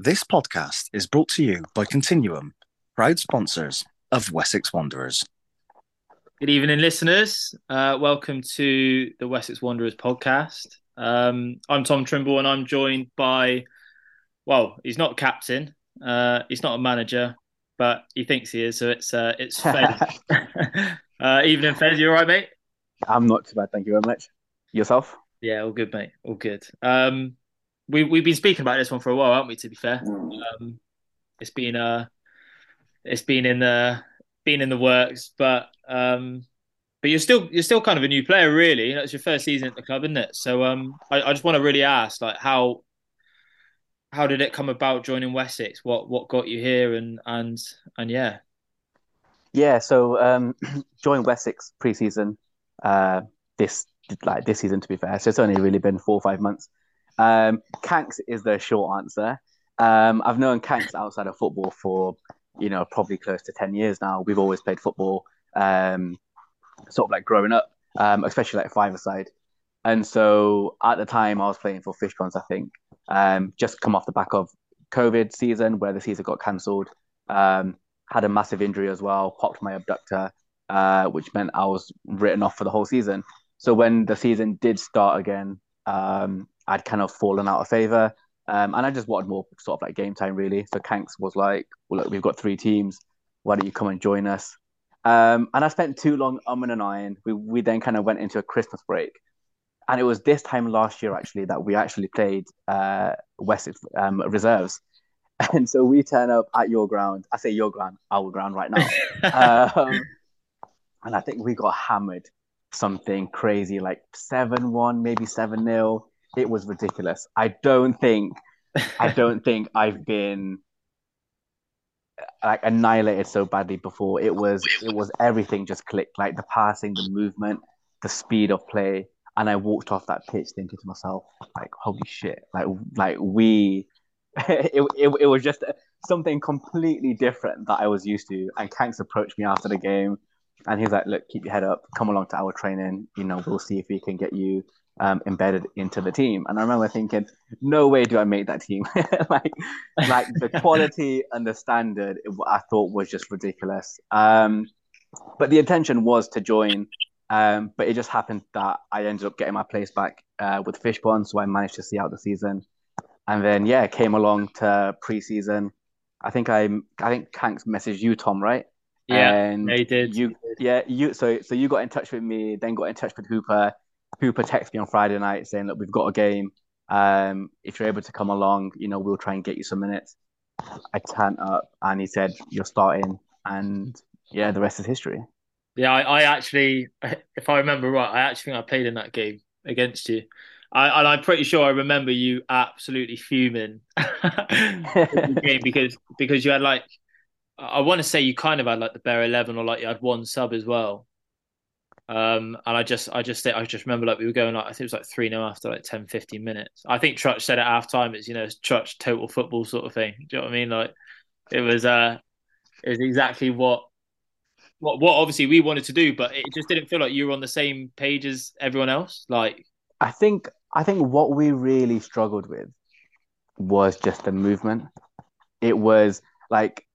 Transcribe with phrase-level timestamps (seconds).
[0.00, 2.54] This podcast is brought to you by Continuum,
[2.94, 5.26] proud sponsors of Wessex Wanderers.
[6.38, 7.52] Good evening, listeners.
[7.68, 10.68] Uh, welcome to the Wessex Wanderers podcast.
[10.96, 13.64] Um, I'm Tom Trimble, and I'm joined by,
[14.46, 17.34] well, he's not captain, uh, he's not a manager,
[17.76, 18.78] but he thinks he is.
[18.78, 20.20] So it's uh, it's Fes.
[21.20, 21.98] uh, evening, Fes.
[21.98, 22.50] You all right, mate?
[23.08, 24.28] I'm not too bad, thank you very much.
[24.70, 25.16] Yourself?
[25.40, 26.12] Yeah, all good, mate.
[26.22, 26.64] All good.
[26.82, 27.34] Um,
[27.88, 29.56] we we've been speaking about this one for a while, haven't we?
[29.56, 30.78] To be fair, um,
[31.40, 32.06] it's been uh,
[33.04, 34.02] it's been in the
[34.44, 36.44] been in the works, but um,
[37.00, 38.88] but you're still you're still kind of a new player, really.
[38.88, 40.34] You know, it's your first season at the club, isn't it?
[40.34, 42.82] So um, I, I just want to really ask, like, how
[44.12, 45.84] how did it come about joining Wessex?
[45.84, 47.58] What what got you here, and and
[47.96, 48.38] and yeah,
[49.52, 50.54] Yeah, so um,
[51.02, 52.36] joined Wessex preseason
[52.82, 53.22] uh,
[53.56, 53.86] this
[54.24, 54.80] like this season.
[54.80, 56.68] To be fair, so it's only really been four or five months.
[57.18, 59.40] Um, Kanks is the short answer.
[59.78, 62.16] Um, I've known Kanks outside of football for
[62.58, 64.22] you know probably close to ten years now.
[64.22, 66.18] We've always played football, um,
[66.90, 69.30] sort of like growing up, um, especially like five side.
[69.84, 72.72] And so at the time, I was playing for Fishponds, I think,
[73.08, 74.50] um, just come off the back of
[74.90, 76.88] COVID season where the season got cancelled.
[77.28, 77.76] Um,
[78.10, 80.30] had a massive injury as well, popped my abductor,
[80.68, 83.22] uh, which meant I was written off for the whole season.
[83.58, 88.12] So when the season did start again, um, I'd kind of fallen out of favor.
[88.46, 90.66] Um, and I just wanted more sort of like game time, really.
[90.72, 92.98] So Kanks was like, well, look, we've got three teams.
[93.42, 94.56] Why don't you come and join us?
[95.04, 97.16] Um, and I spent too long umming and ahhing.
[97.24, 99.10] We, we then kind of went into a Christmas break.
[99.88, 104.22] And it was this time last year, actually, that we actually played uh, Wessex um,
[104.28, 104.80] reserves.
[105.52, 107.24] And so we turn up at your ground.
[107.32, 108.88] I say your ground, our ground right now.
[109.72, 110.00] um,
[111.04, 112.28] and I think we got hammered
[112.72, 116.07] something crazy like 7 1, maybe 7 0.
[116.36, 117.26] It was ridiculous.
[117.36, 118.36] I don't think,
[118.98, 120.58] I don't think I've been
[122.44, 124.20] like annihilated so badly before.
[124.20, 127.60] It was, it was everything just clicked like the passing, the movement,
[128.02, 129.06] the speed of play.
[129.36, 131.22] And I walked off that pitch thinking to myself,
[131.56, 132.66] like, holy shit, like,
[132.96, 133.86] like we,
[134.48, 135.62] it, it, it was just
[136.06, 138.50] something completely different that I was used to.
[138.58, 140.18] And Kanks approached me after the game
[140.66, 141.82] and he's like, "Look, keep your head up.
[141.96, 143.08] Come along to our training.
[143.16, 144.64] You know, we'll see if we can get you
[145.00, 147.26] um, embedded into the team." And I remember thinking,
[147.60, 148.84] "No way do I make that team."
[149.30, 149.52] like,
[149.96, 153.98] like the quality and the standard, I thought was just ridiculous.
[154.10, 154.66] Um,
[155.38, 156.86] but the intention was to join.
[157.30, 160.82] Um, but it just happened that I ended up getting my place back uh, with
[160.82, 162.62] Fishponds, so I managed to see out the season.
[163.26, 165.70] And then yeah, came along to preseason.
[166.22, 166.68] I think I
[167.00, 168.64] I think Kanks messaged you, Tom, right?
[169.08, 170.14] yeah, and they did.
[170.14, 173.12] you yeah you so so you got in touch with me then got in touch
[173.16, 173.72] with hooper
[174.20, 176.50] hooper texted me on friday night saying that we've got a game
[176.88, 179.80] um if you're able to come along you know we'll try and get you some
[179.80, 180.16] minutes
[180.94, 184.00] i turned up and he said you're starting and
[184.32, 185.20] yeah the rest is history
[185.76, 186.88] Yeah, I, I actually,
[187.36, 190.24] if I remember right, I actually think I played in that game against you.
[190.72, 193.80] I, and I'm pretty sure I remember you absolutely fuming
[195.62, 196.84] because because you had like
[197.58, 199.86] I want to say you kind of had like the bare eleven or like you
[199.88, 201.06] had one sub as well.
[202.08, 204.68] Um, and I just I just I just remember like we were going like I
[204.68, 206.82] think it was like three 0 after like 10, 15 minutes.
[206.88, 209.92] I think Trutch said at half time it's you know Trutch total football sort of
[209.92, 210.14] thing.
[210.28, 210.70] Do you know what I mean?
[210.70, 210.94] Like
[211.52, 212.18] it was uh
[212.82, 213.82] it was exactly what
[214.78, 217.32] what what obviously we wanted to do, but it just didn't feel like you were
[217.32, 219.26] on the same page as everyone else.
[219.28, 219.64] Like
[220.00, 222.68] i think i think what we really struggled with
[223.58, 224.84] was just the movement
[225.60, 226.86] it was like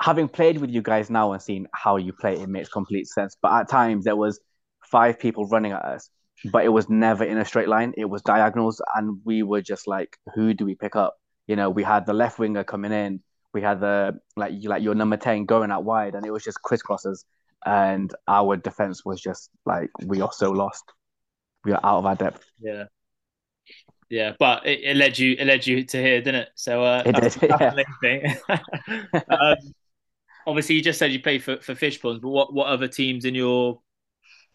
[0.00, 3.36] having played with you guys now and seen how you play, it makes complete sense.
[3.40, 4.40] But at times there was
[4.90, 6.10] five people running at us,
[6.52, 7.94] but it was never in a straight line.
[7.96, 11.16] It was diagonals, and we were just like, who do we pick up?
[11.46, 13.22] You know, we had the left winger coming in,
[13.54, 16.58] we had the like like your number ten going out wide, and it was just
[16.64, 17.24] crisscrosses.
[17.64, 20.84] And our defense was just like we are so lost.
[21.64, 22.44] We are out of our depth.
[22.60, 22.84] yeah.
[24.08, 26.48] Yeah, but it, it led you it led you to here, didn't it?
[26.54, 27.74] So uh, It did, yeah.
[27.74, 29.22] the main thing.
[29.30, 29.56] um,
[30.46, 33.34] obviously, you just said you played for for Fishponds, but what what other teams in
[33.34, 33.80] your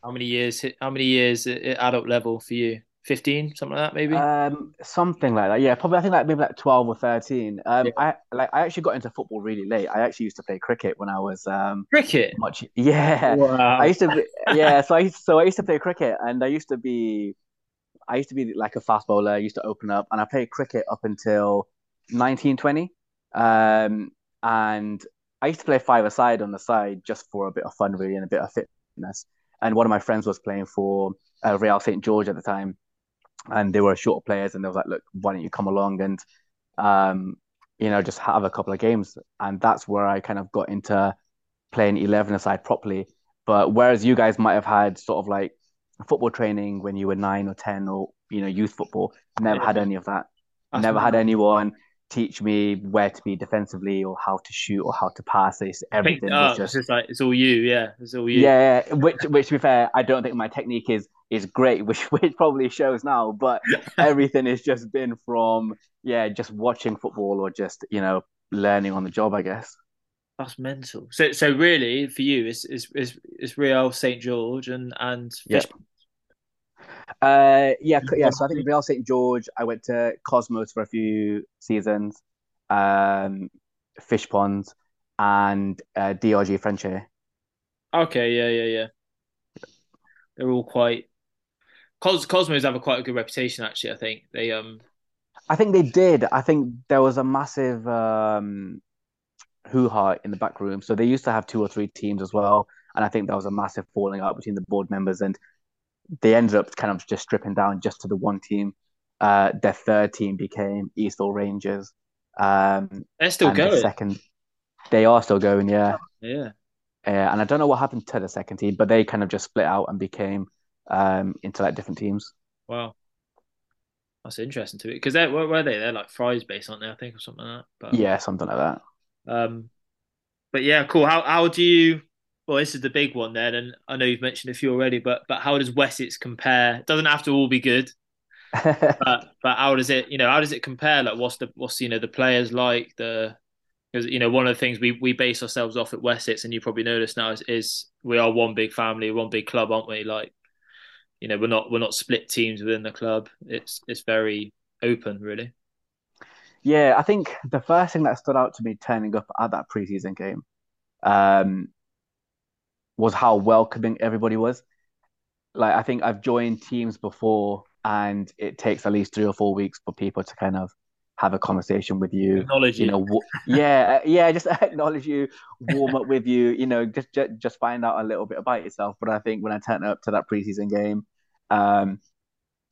[0.03, 2.81] how many years how many years at adult level for you?
[3.03, 4.15] Fifteen, something like that, maybe.
[4.15, 5.59] Um, something like that.
[5.59, 5.97] Yeah, probably.
[5.97, 7.59] I think like maybe like twelve or thirteen.
[7.65, 7.93] Um, Yeah.
[7.97, 9.87] I like I actually got into football really late.
[9.87, 12.35] I actually used to play cricket when I was um Cricket.
[12.37, 12.63] much.
[12.75, 14.07] Yeah, I used to.
[14.07, 14.23] Be,
[14.53, 17.35] yeah, so I used, so I used to play cricket, and I used to be,
[18.07, 19.31] I used to be like a fast bowler.
[19.31, 21.67] I used to open up, and I played cricket up until
[22.11, 22.91] nineteen twenty.
[23.33, 24.11] Um,
[24.43, 25.03] and
[25.41, 27.93] I used to play five aside on the side just for a bit of fun,
[27.93, 29.25] really, and a bit of fitness.
[29.61, 32.77] And one of my friends was playing for uh, Real St George at the time,
[33.47, 36.01] and they were short players, and they was like, "Look, why don't you come along?"
[36.01, 36.19] And
[36.77, 37.35] um,
[37.79, 40.69] you know, just have a couple of games, and that's where I kind of got
[40.69, 41.15] into
[41.71, 43.07] playing eleven aside properly.
[43.45, 45.53] But whereas you guys might have had sort of like
[46.07, 49.65] football training when you were nine or ten, or you know, youth football, never yeah.
[49.65, 50.27] had any of that.
[50.71, 51.73] That's never had anyone
[52.11, 55.61] teach me where to be defensively or how to shoot or how to pass.
[55.61, 57.89] It's everything was just it's like it's all you, yeah.
[57.99, 58.41] It's all you.
[58.41, 62.03] Yeah, which which to be fair, I don't think my technique is is great, which
[62.11, 63.31] which probably shows now.
[63.31, 63.61] But
[63.97, 68.21] everything has just been from yeah, just watching football or just you know
[68.51, 69.75] learning on the job, I guess.
[70.37, 71.07] That's mental.
[71.11, 75.65] So so really for you, it's it's it's, it's Real St George and and Fish.
[77.21, 78.29] Uh, yeah, yeah.
[78.29, 79.47] So I think Real St George.
[79.57, 82.21] I went to Cosmos for a few seasons,
[82.69, 83.49] um,
[83.99, 84.73] Fish Ponds,
[85.19, 87.05] and uh, DRG Frenchay.
[87.93, 88.87] Okay, yeah, yeah, yeah.
[90.37, 91.09] They're all quite.
[91.99, 93.91] Cos- Cosmos have a quite a good reputation, actually.
[93.91, 94.79] I think they um.
[95.49, 96.25] I think they did.
[96.31, 98.81] I think there was a massive um,
[99.67, 100.81] hoo ha in the back room.
[100.81, 103.35] So they used to have two or three teams as well, and I think there
[103.35, 105.37] was a massive falling out between the board members and
[106.19, 108.73] they ended up kind of just stripping down just to the one team.
[109.19, 111.93] Uh, their third team became Eastall Rangers.
[112.39, 113.71] Um, They're still going.
[113.71, 114.19] The second,
[114.89, 115.69] they are still going.
[115.69, 116.49] Yeah, yeah.
[117.05, 119.29] Uh, and I don't know what happened to the second team, but they kind of
[119.29, 120.47] just split out and became
[120.89, 122.33] um, into like different teams.
[122.67, 122.95] Wow,
[124.23, 125.77] that's interesting to it because they're where were they?
[125.77, 126.89] They're like Fries based, aren't they?
[126.89, 127.65] I think or something like that.
[127.79, 128.81] But, yeah, something like that.
[129.27, 129.69] Um,
[130.51, 131.05] but yeah, cool.
[131.05, 132.01] How how do you
[132.51, 134.99] well, this is the big one then, and I know you've mentioned a few already,
[134.99, 136.75] but but how does Wessex compare?
[136.75, 137.89] It doesn't have to all be good,
[138.51, 140.09] but but how does it?
[140.11, 141.01] You know, how does it compare?
[141.01, 143.37] Like, what's the what's you know the players like the
[143.93, 146.53] because you know one of the things we we base ourselves off at Wessex, and
[146.53, 149.87] you probably noticed now is, is we are one big family, one big club, aren't
[149.87, 150.03] we?
[150.03, 150.33] Like,
[151.21, 153.29] you know, we're not we're not split teams within the club.
[153.47, 154.51] It's it's very
[154.83, 155.53] open, really.
[156.63, 159.67] Yeah, I think the first thing that stood out to me turning up at that
[159.73, 160.43] preseason game
[161.01, 161.69] um,
[162.97, 164.63] was how welcoming everybody was.
[165.53, 169.53] Like I think I've joined teams before, and it takes at least three or four
[169.53, 170.71] weeks for people to kind of
[171.17, 175.05] have a conversation with you, acknowledge you, you know, w- yeah, uh, yeah, just acknowledge
[175.05, 175.27] you,
[175.59, 178.63] warm up with you, you know, just, just just find out a little bit about
[178.63, 178.95] yourself.
[178.99, 181.05] But I think when I turned up to that preseason game,
[181.49, 181.99] um,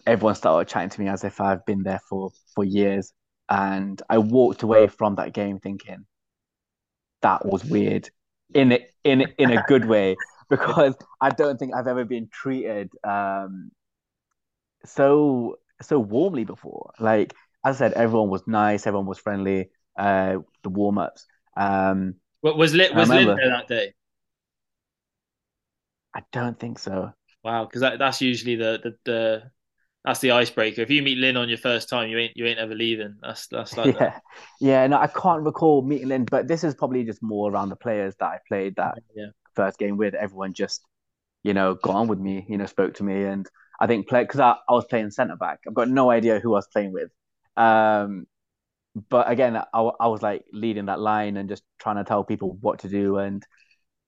[0.07, 3.13] everyone started chatting to me as if I've been there for for years,
[3.49, 6.05] and I walked away from that game thinking
[7.21, 8.09] that was weird
[8.53, 10.15] in in in a good way
[10.49, 13.71] because I don't think I've ever been treated um,
[14.85, 16.91] so so warmly before.
[16.99, 17.33] Like
[17.65, 19.69] as I said, everyone was nice, everyone was friendly.
[19.97, 21.25] Uh, the warm ups.
[21.57, 22.95] Um, what was lit?
[22.95, 23.93] Was Lynn there that day?
[26.15, 27.11] I don't think so.
[27.43, 29.51] Wow, because that, that's usually the, the the
[30.05, 30.81] that's the icebreaker.
[30.81, 33.17] If you meet Lynn on your first time, you ain't you ain't ever leaving.
[33.21, 34.21] That's that's like yeah, that.
[34.61, 34.87] yeah.
[34.87, 38.15] No, I can't recall meeting Lynn, but this is probably just more around the players
[38.19, 39.27] that I played that yeah.
[39.55, 40.13] first game with.
[40.13, 40.81] Everyone just
[41.43, 43.45] you know got on with me, you know, spoke to me, and
[43.79, 45.59] I think play because I, I was playing centre back.
[45.67, 47.11] I've got no idea who I was playing with.
[47.57, 48.25] Um,
[49.09, 52.57] but again, I, I was like leading that line and just trying to tell people
[52.61, 53.45] what to do, and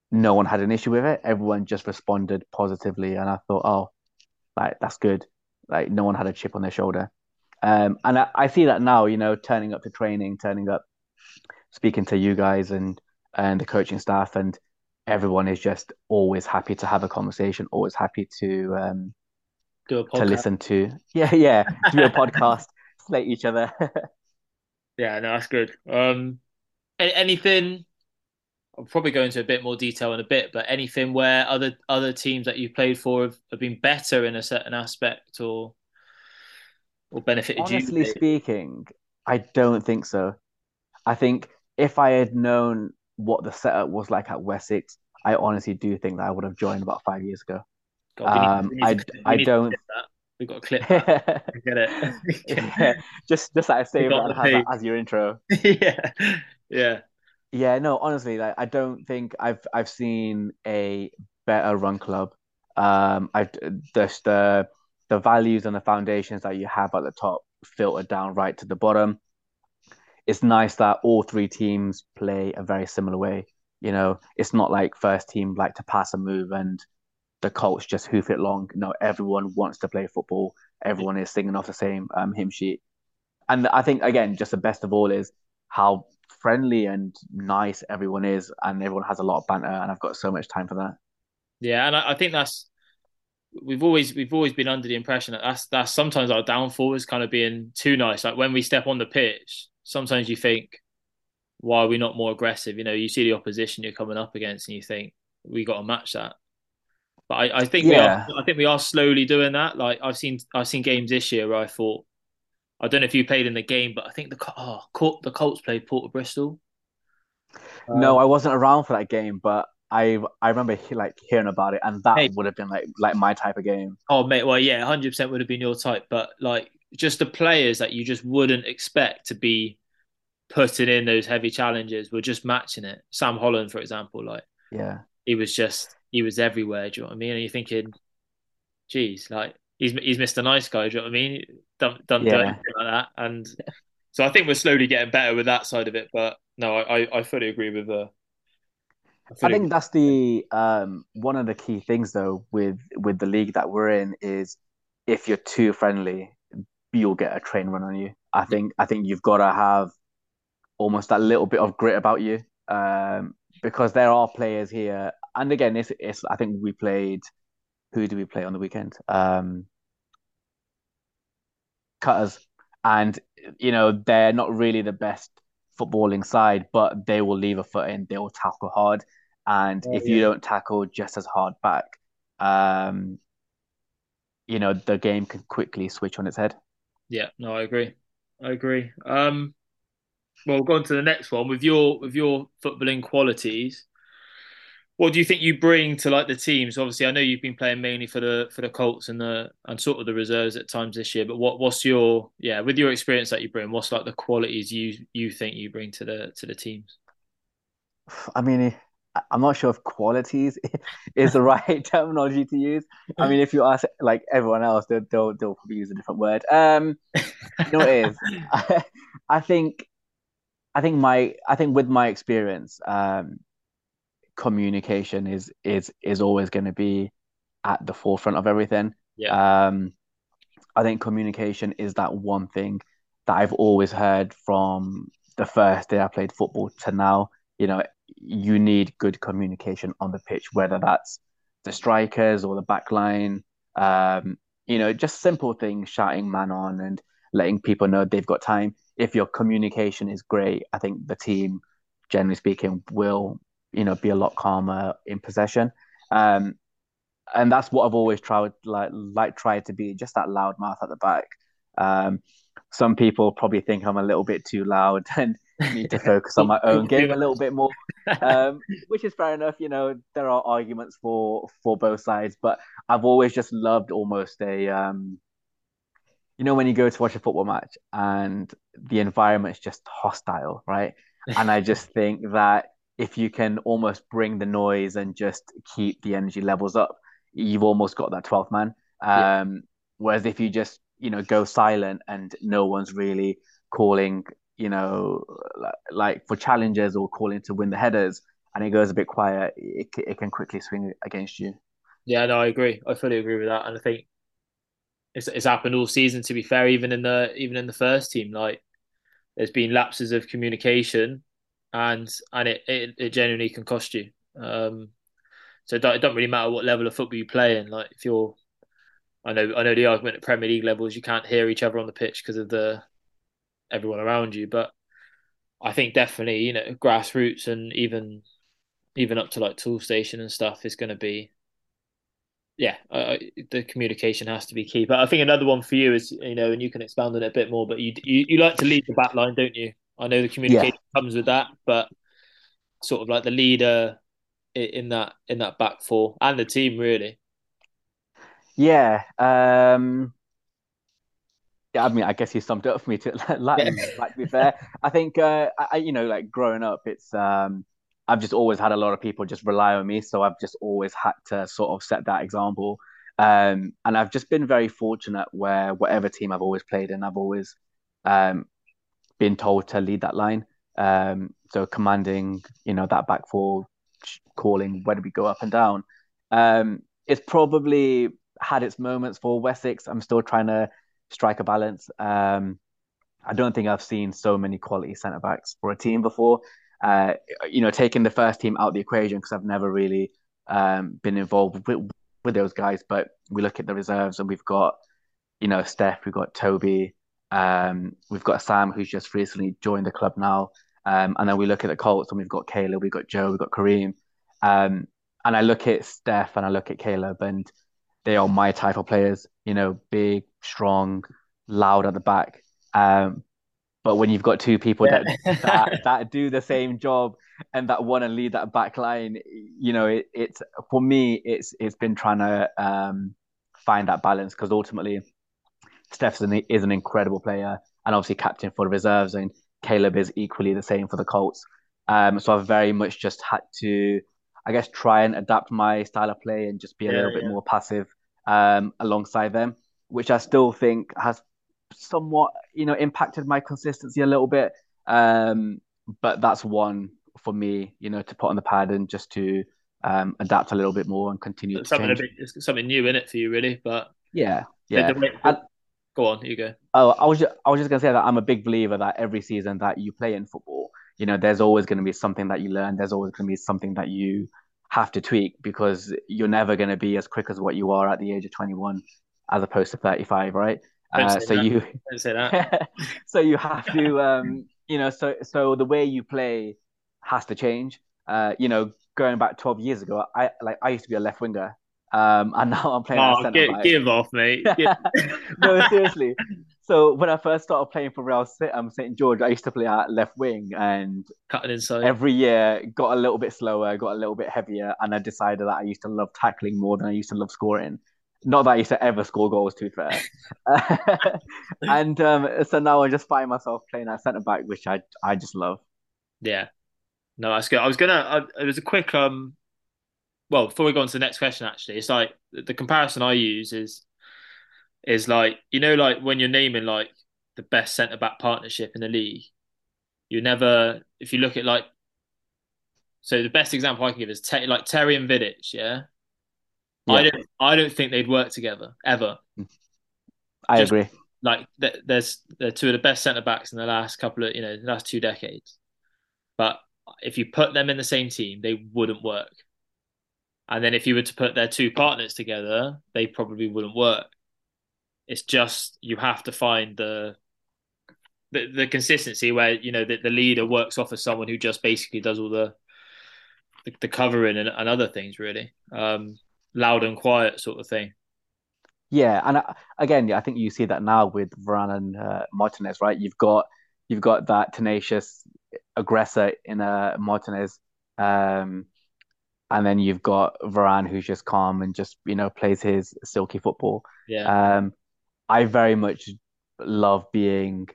[0.09, 1.21] no one had an issue with it.
[1.23, 3.89] Everyone just responded positively, and I thought, oh,
[4.55, 5.25] like that's good.
[5.71, 7.09] Like no one had a chip on their shoulder.
[7.63, 10.83] Um, and I, I, see that now, you know, turning up to training, turning up,
[11.69, 12.99] speaking to you guys and
[13.35, 14.57] and the coaching staff, and
[15.07, 19.13] everyone is just always happy to have a conversation, always happy to um,
[19.87, 20.91] to listen to.
[21.13, 22.65] Yeah, yeah, do a podcast,
[23.07, 23.71] slate each other.
[24.97, 25.71] yeah, no, that's good.
[25.89, 26.39] Um,
[26.99, 27.85] anything
[28.77, 31.77] I'll probably go into a bit more detail in a bit, but anything where other
[31.89, 35.73] other teams that you've played for have, have been better in a certain aspect or
[37.11, 38.05] or benefited Honestly you?
[38.05, 38.87] Honestly speaking,
[39.27, 40.35] I don't think so.
[41.05, 45.73] I think if I had known what the setup was like at Wessex, I honestly
[45.73, 47.61] do think that I would have joined about five years ago.
[48.17, 49.75] God, um, I I don't.
[50.39, 50.87] We've got a clip.
[50.87, 51.43] That.
[51.65, 52.43] Get it.
[52.47, 52.93] yeah.
[53.27, 53.83] Just just like I
[54.43, 55.39] say as your intro.
[55.63, 56.11] yeah,
[56.69, 56.99] yeah.
[57.51, 61.11] Yeah, no, honestly, like I don't think I've I've seen a
[61.45, 62.33] better run club.
[62.77, 63.49] Um, I
[63.93, 64.67] just the
[65.09, 68.65] the values and the foundations that you have at the top filter down right to
[68.65, 69.19] the bottom.
[70.27, 73.45] It's nice that all three teams play a very similar way.
[73.81, 76.79] You know, it's not like first team like to pass a move and
[77.41, 78.69] the Colts just hoof it long.
[78.75, 80.55] No, everyone wants to play football.
[80.83, 82.81] Everyone is singing off the same um, hymn sheet.
[83.49, 85.31] And I think again, just the best of all is
[85.69, 86.05] how
[86.41, 90.15] friendly and nice everyone is, and everyone has a lot of banter, and I've got
[90.15, 90.95] so much time for that.
[91.59, 92.69] Yeah, and I, I think that's
[93.61, 97.05] we've always we've always been under the impression that that's that's sometimes our downfall is
[97.05, 98.23] kind of being too nice.
[98.23, 100.69] Like when we step on the pitch, sometimes you think,
[101.59, 102.77] why are we not more aggressive?
[102.77, 105.77] You know, you see the opposition you're coming up against, and you think we got
[105.77, 106.35] to match that.
[107.29, 108.25] But I, I think yeah.
[108.27, 109.77] we are, I think we are slowly doing that.
[109.77, 112.05] Like I've seen I've seen games this year where I thought
[112.81, 114.81] I don't know if you played in the game, but I think the oh,
[115.21, 116.59] the Colts played Port of Bristol.
[117.87, 121.73] No, um, I wasn't around for that game, but I I remember like hearing about
[121.75, 123.97] it, and that hey, would have been like like my type of game.
[124.09, 127.25] Oh mate, well yeah, hundred percent would have been your type, but like just the
[127.25, 129.77] players that you just wouldn't expect to be
[130.49, 133.01] putting in those heavy challenges were just matching it.
[133.11, 136.89] Sam Holland, for example, like yeah, he was just he was everywhere.
[136.89, 137.31] Do you know what I mean?
[137.31, 137.93] And you're thinking,
[138.89, 140.43] geez, like he's he's Mr.
[140.43, 140.87] Nice Guy.
[140.87, 141.43] Do you know what I mean?
[141.79, 142.37] Don't don't yeah.
[142.37, 143.07] like that.
[143.17, 143.47] And
[144.11, 146.09] so I think we're slowly getting better with that side of it.
[146.13, 148.01] But no, I I fully agree with the.
[148.01, 148.07] Uh,
[149.41, 153.25] I, I think that's the um, one of the key things though with with the
[153.25, 154.57] league that we're in is
[155.07, 156.31] if you're too friendly,
[156.93, 158.11] you'll get a train run on you.
[158.33, 159.89] I think I think you've got to have
[160.77, 163.33] almost that little bit of grit about you um,
[163.63, 167.21] because there are players here, and again, it's, it's I think we played.
[167.93, 168.93] Who do we play on the weekend?
[169.09, 169.65] Um,
[172.01, 172.39] cutters,
[172.83, 173.17] and
[173.59, 175.31] you know they're not really the best
[175.79, 178.07] footballing side, but they will leave a foot in.
[178.09, 179.03] They will tackle hard,
[179.47, 180.15] and oh, if yeah.
[180.15, 181.85] you don't tackle just as hard back,
[182.39, 183.19] um,
[184.47, 186.55] you know the game can quickly switch on its head.
[187.09, 187.93] Yeah, no, I agree.
[188.43, 188.91] I agree.
[189.05, 189.53] Um,
[190.45, 193.85] well, we'll go on to the next one with your with your footballing qualities.
[194.97, 196.77] What do you think you bring to like the teams?
[196.77, 199.79] Obviously, I know you've been playing mainly for the for the Colts and the and
[199.79, 201.25] sort of the reserves at times this year.
[201.25, 203.71] But what what's your yeah with your experience that you bring?
[203.71, 206.97] What's like the qualities you you think you bring to the to the teams?
[208.35, 208.75] I mean,
[209.29, 210.57] I'm not sure if qualities
[211.15, 212.85] is the right terminology to use.
[213.17, 216.19] I mean, if you ask like everyone else, they'll they'll, they'll probably use a different
[216.19, 216.45] word.
[216.51, 218.17] Um, you know, it is.
[218.51, 218.83] I,
[219.29, 219.85] I think
[220.73, 223.39] I think my I think with my experience, um,
[224.41, 227.11] communication is is is always going to be
[227.63, 228.93] at the forefront of everything.
[229.17, 229.67] Yeah.
[229.67, 229.93] Um,
[230.75, 232.81] I think communication is that one thing
[233.27, 237.29] that I've always heard from the first day I played football to now.
[237.59, 237.83] You know,
[238.15, 241.19] you need good communication on the pitch, whether that's
[241.63, 243.43] the strikers or the back line.
[243.75, 248.41] Um, you know, just simple things, shouting man on and letting people know they've got
[248.41, 251.61] time if your communication is great, I think the team,
[252.09, 253.39] generally speaking, will
[253.71, 255.71] you know be a lot calmer in possession.
[256.11, 256.55] Um,
[257.33, 260.77] and that's what I've always tried like like tried to be just that loud mouth
[260.81, 261.25] at the back.
[261.77, 262.19] Um,
[262.71, 265.37] some people probably think I'm a little bit too loud and
[265.73, 267.69] need to focus on my own game a little bit more,
[268.21, 269.55] um, which is fair enough.
[269.59, 272.59] You know, there are arguments for for both sides, but
[272.89, 275.19] I've always just loved almost a um,
[276.37, 279.81] you know when you go to watch a football match and the environment is just
[279.87, 280.93] hostile, right?
[281.27, 285.43] and I just think that if you can almost bring the noise and just
[285.75, 286.97] keep the energy levels up,
[287.33, 288.75] you've almost got that 12th man.
[289.01, 289.45] Um, yeah.
[289.97, 293.39] Whereas if you just, you know, go silent and no one's really
[293.71, 294.25] calling,
[294.57, 295.23] you know,
[295.91, 298.21] like for challenges or calling to win the headers,
[298.53, 301.53] and it goes a bit quiet, it, it can quickly swing against you.
[302.05, 302.81] Yeah, no, I agree.
[302.85, 303.65] I fully agree with that.
[303.65, 304.05] And I think
[305.13, 306.21] it's, it's happened all season.
[306.23, 308.61] To be fair, even in the even in the first team, like
[309.37, 311.23] there's been lapses of communication,
[311.73, 314.11] and and it it, it genuinely can cost you.
[314.39, 314.89] Um,
[315.65, 317.67] so it, doesn't really matter what level of football you play in.
[317.67, 318.35] Like if you're,
[319.25, 321.79] I know I know the argument at Premier League levels you can't hear each other
[321.79, 322.83] on the pitch because of the
[323.71, 324.71] everyone around you, but
[325.61, 328.23] I think definitely you know grassroots and even
[328.95, 331.31] even up to like Toolstation and stuff is going to be
[332.57, 334.85] yeah, the communication has to be key.
[334.85, 337.23] But I think another one for you is, you know, and you can expand on
[337.23, 337.65] it a bit more.
[337.67, 339.73] But you you, you like to lead the back line, don't you?
[340.01, 340.99] I know the communication yeah.
[340.99, 341.87] comes with that, but
[342.83, 343.99] sort of like the leader
[344.55, 347.19] in that in that back four and the team really.
[348.57, 349.03] Yeah.
[349.17, 350.13] Um
[351.73, 353.85] yeah, I mean, I guess you summed it up for me to like, yeah.
[353.97, 354.53] like to be fair.
[354.83, 357.63] I think uh, I, you know, like growing up, it's um
[358.07, 360.57] I've just always had a lot of people just rely on me, so I've just
[360.59, 362.77] always had to sort of set that example.
[363.17, 367.17] Um, and I've just been very fortunate where whatever team I've always played in, I've
[367.17, 367.55] always
[368.03, 368.45] um,
[369.21, 370.45] been told to lead that line.
[370.77, 373.67] Um, so commanding, you know, that back four,
[374.35, 375.83] calling where do we go up and down.
[376.31, 378.09] Um, it's probably
[378.39, 379.87] had its moments for Wessex.
[379.87, 380.69] I'm still trying to
[381.09, 381.89] strike a balance.
[381.99, 382.59] Um,
[383.23, 386.41] I don't think I've seen so many quality centre backs for a team before
[386.81, 387.13] uh,
[387.49, 390.11] you know, taking the first team out the equation because I've never really
[390.47, 391.89] um, been involved with,
[392.23, 392.83] with those guys.
[392.87, 394.75] But we look at the reserves and we've got,
[395.39, 396.95] you know, Steph, we've got Toby,
[397.31, 400.51] Um, we've got Sam who's just recently joined the club now.
[400.85, 403.29] Um, and then we look at the Colts and we've got Caleb, we've got Joe,
[403.29, 403.93] we've got Kareem.
[404.41, 404.87] Um,
[405.23, 407.49] and I look at Steph and I look at Caleb and
[408.03, 411.03] they are my type of players, you know, big, strong,
[411.47, 412.41] loud at the back.
[412.73, 413.23] Um,
[413.83, 415.03] but when you've got two people yeah.
[415.25, 417.15] that, that, that do the same job
[417.53, 421.53] and that want to lead that back line, you know, it, it's for me, it's
[421.59, 423.15] it's been trying to um,
[423.57, 425.01] find that balance because ultimately,
[425.91, 429.31] Steph is an incredible player and obviously captain for the reserves, and
[429.63, 431.45] Caleb is equally the same for the Colts.
[431.87, 434.01] Um, so I've very much just had to,
[434.45, 437.13] I guess, try and adapt my style of play and just be a yeah, little
[437.13, 437.87] bit more passive
[438.25, 439.55] um, alongside them,
[439.87, 441.21] which I still think has
[441.73, 444.53] somewhat, you know, impacted my consistency a little bit.
[444.87, 445.59] Um,
[446.01, 449.43] but that's one for me, you know, to put on the pad and just to
[449.83, 451.95] um, adapt a little bit more and continue to something.
[451.95, 453.59] Bit, something new in it for you, really.
[453.63, 454.91] But yeah, yeah.
[455.23, 455.37] and,
[455.95, 456.53] go on, you go.
[456.73, 458.95] Oh, I was just, I was just gonna say that I'm a big believer that
[458.97, 462.27] every season that you play in football, you know, there's always going to be something
[462.27, 462.77] that you learn.
[462.77, 464.27] There's always going to be something that you
[464.69, 467.89] have to tweak because you're never going to be as quick as what you are
[467.89, 468.83] at the age of 21
[469.31, 470.59] as opposed to 35, right?
[470.93, 471.43] Uh, so that.
[471.43, 471.61] you
[471.97, 472.69] say that.
[473.07, 476.57] so you have to, um, you know, so so the way you play
[477.03, 477.81] has to change.
[478.07, 480.99] Uh, you know, going back 12 years ago, I like I used to be a
[480.99, 481.57] left winger,
[481.93, 483.01] um, and now I'm playing.
[483.01, 484.45] Oh, give, give off, mate.
[485.41, 486.15] no, seriously.
[486.61, 489.65] So when I first started playing for Real um, St George, I used to play
[489.65, 493.99] at left wing, and cutting inside every year got a little bit slower, got a
[493.99, 496.91] little bit heavier, and I decided that I used to love tackling more than I
[496.91, 497.79] used to love scoring.
[498.23, 499.99] Not that I used to ever score goals, to be fair.
[501.63, 505.15] and um, so now I just find myself playing at centre back, which I I
[505.15, 505.59] just love.
[506.21, 506.47] Yeah,
[507.17, 507.59] no, that's good.
[507.59, 507.93] I was gonna.
[507.93, 508.95] Uh, it was a quick.
[508.95, 509.35] Um,
[510.31, 513.13] well, before we go on to the next question, actually, it's like the comparison I
[513.13, 513.85] use is
[514.87, 516.89] is like you know, like when you're naming like
[517.35, 519.23] the best centre back partnership in the league,
[520.09, 520.81] you never.
[521.01, 521.65] If you look at like,
[523.01, 525.53] so the best example I can give is te- like Terry and Vidic.
[525.53, 525.81] Yeah,
[526.87, 526.93] yeah.
[526.93, 527.25] I don't.
[527.39, 529.17] I don't think they'd work together ever.
[529.37, 529.49] Mm.
[530.47, 530.87] I Just, agree.
[531.21, 534.41] Like there's they're two of the best centre backs in the last couple of you
[534.41, 535.57] know the last two decades,
[536.37, 536.57] but
[537.01, 539.33] if you put them in the same team, they wouldn't work.
[540.51, 544.07] And then if you were to put their two partners together, they probably wouldn't work.
[545.07, 547.15] It's just you have to find the
[548.33, 551.63] the, the consistency where you know the, the leader works off of someone who just
[551.63, 552.53] basically does all the
[553.63, 556.17] the, the covering and, and, other things really um,
[556.53, 557.93] loud and quiet sort of thing.
[558.89, 562.25] Yeah, and uh, again, yeah, I think you see that now with Varane and uh,
[562.33, 562.99] Martinez, right?
[562.99, 563.45] You've got
[563.87, 565.23] you've got that tenacious
[565.77, 567.57] aggressor in a uh, Martinez.
[567.97, 568.65] Um,
[569.51, 573.37] and then you've got Varane who's just calm and just you know plays his silky
[573.37, 573.83] football.
[574.07, 574.57] Yeah.
[574.57, 574.73] Um,
[575.27, 576.09] I very much
[576.59, 577.67] love being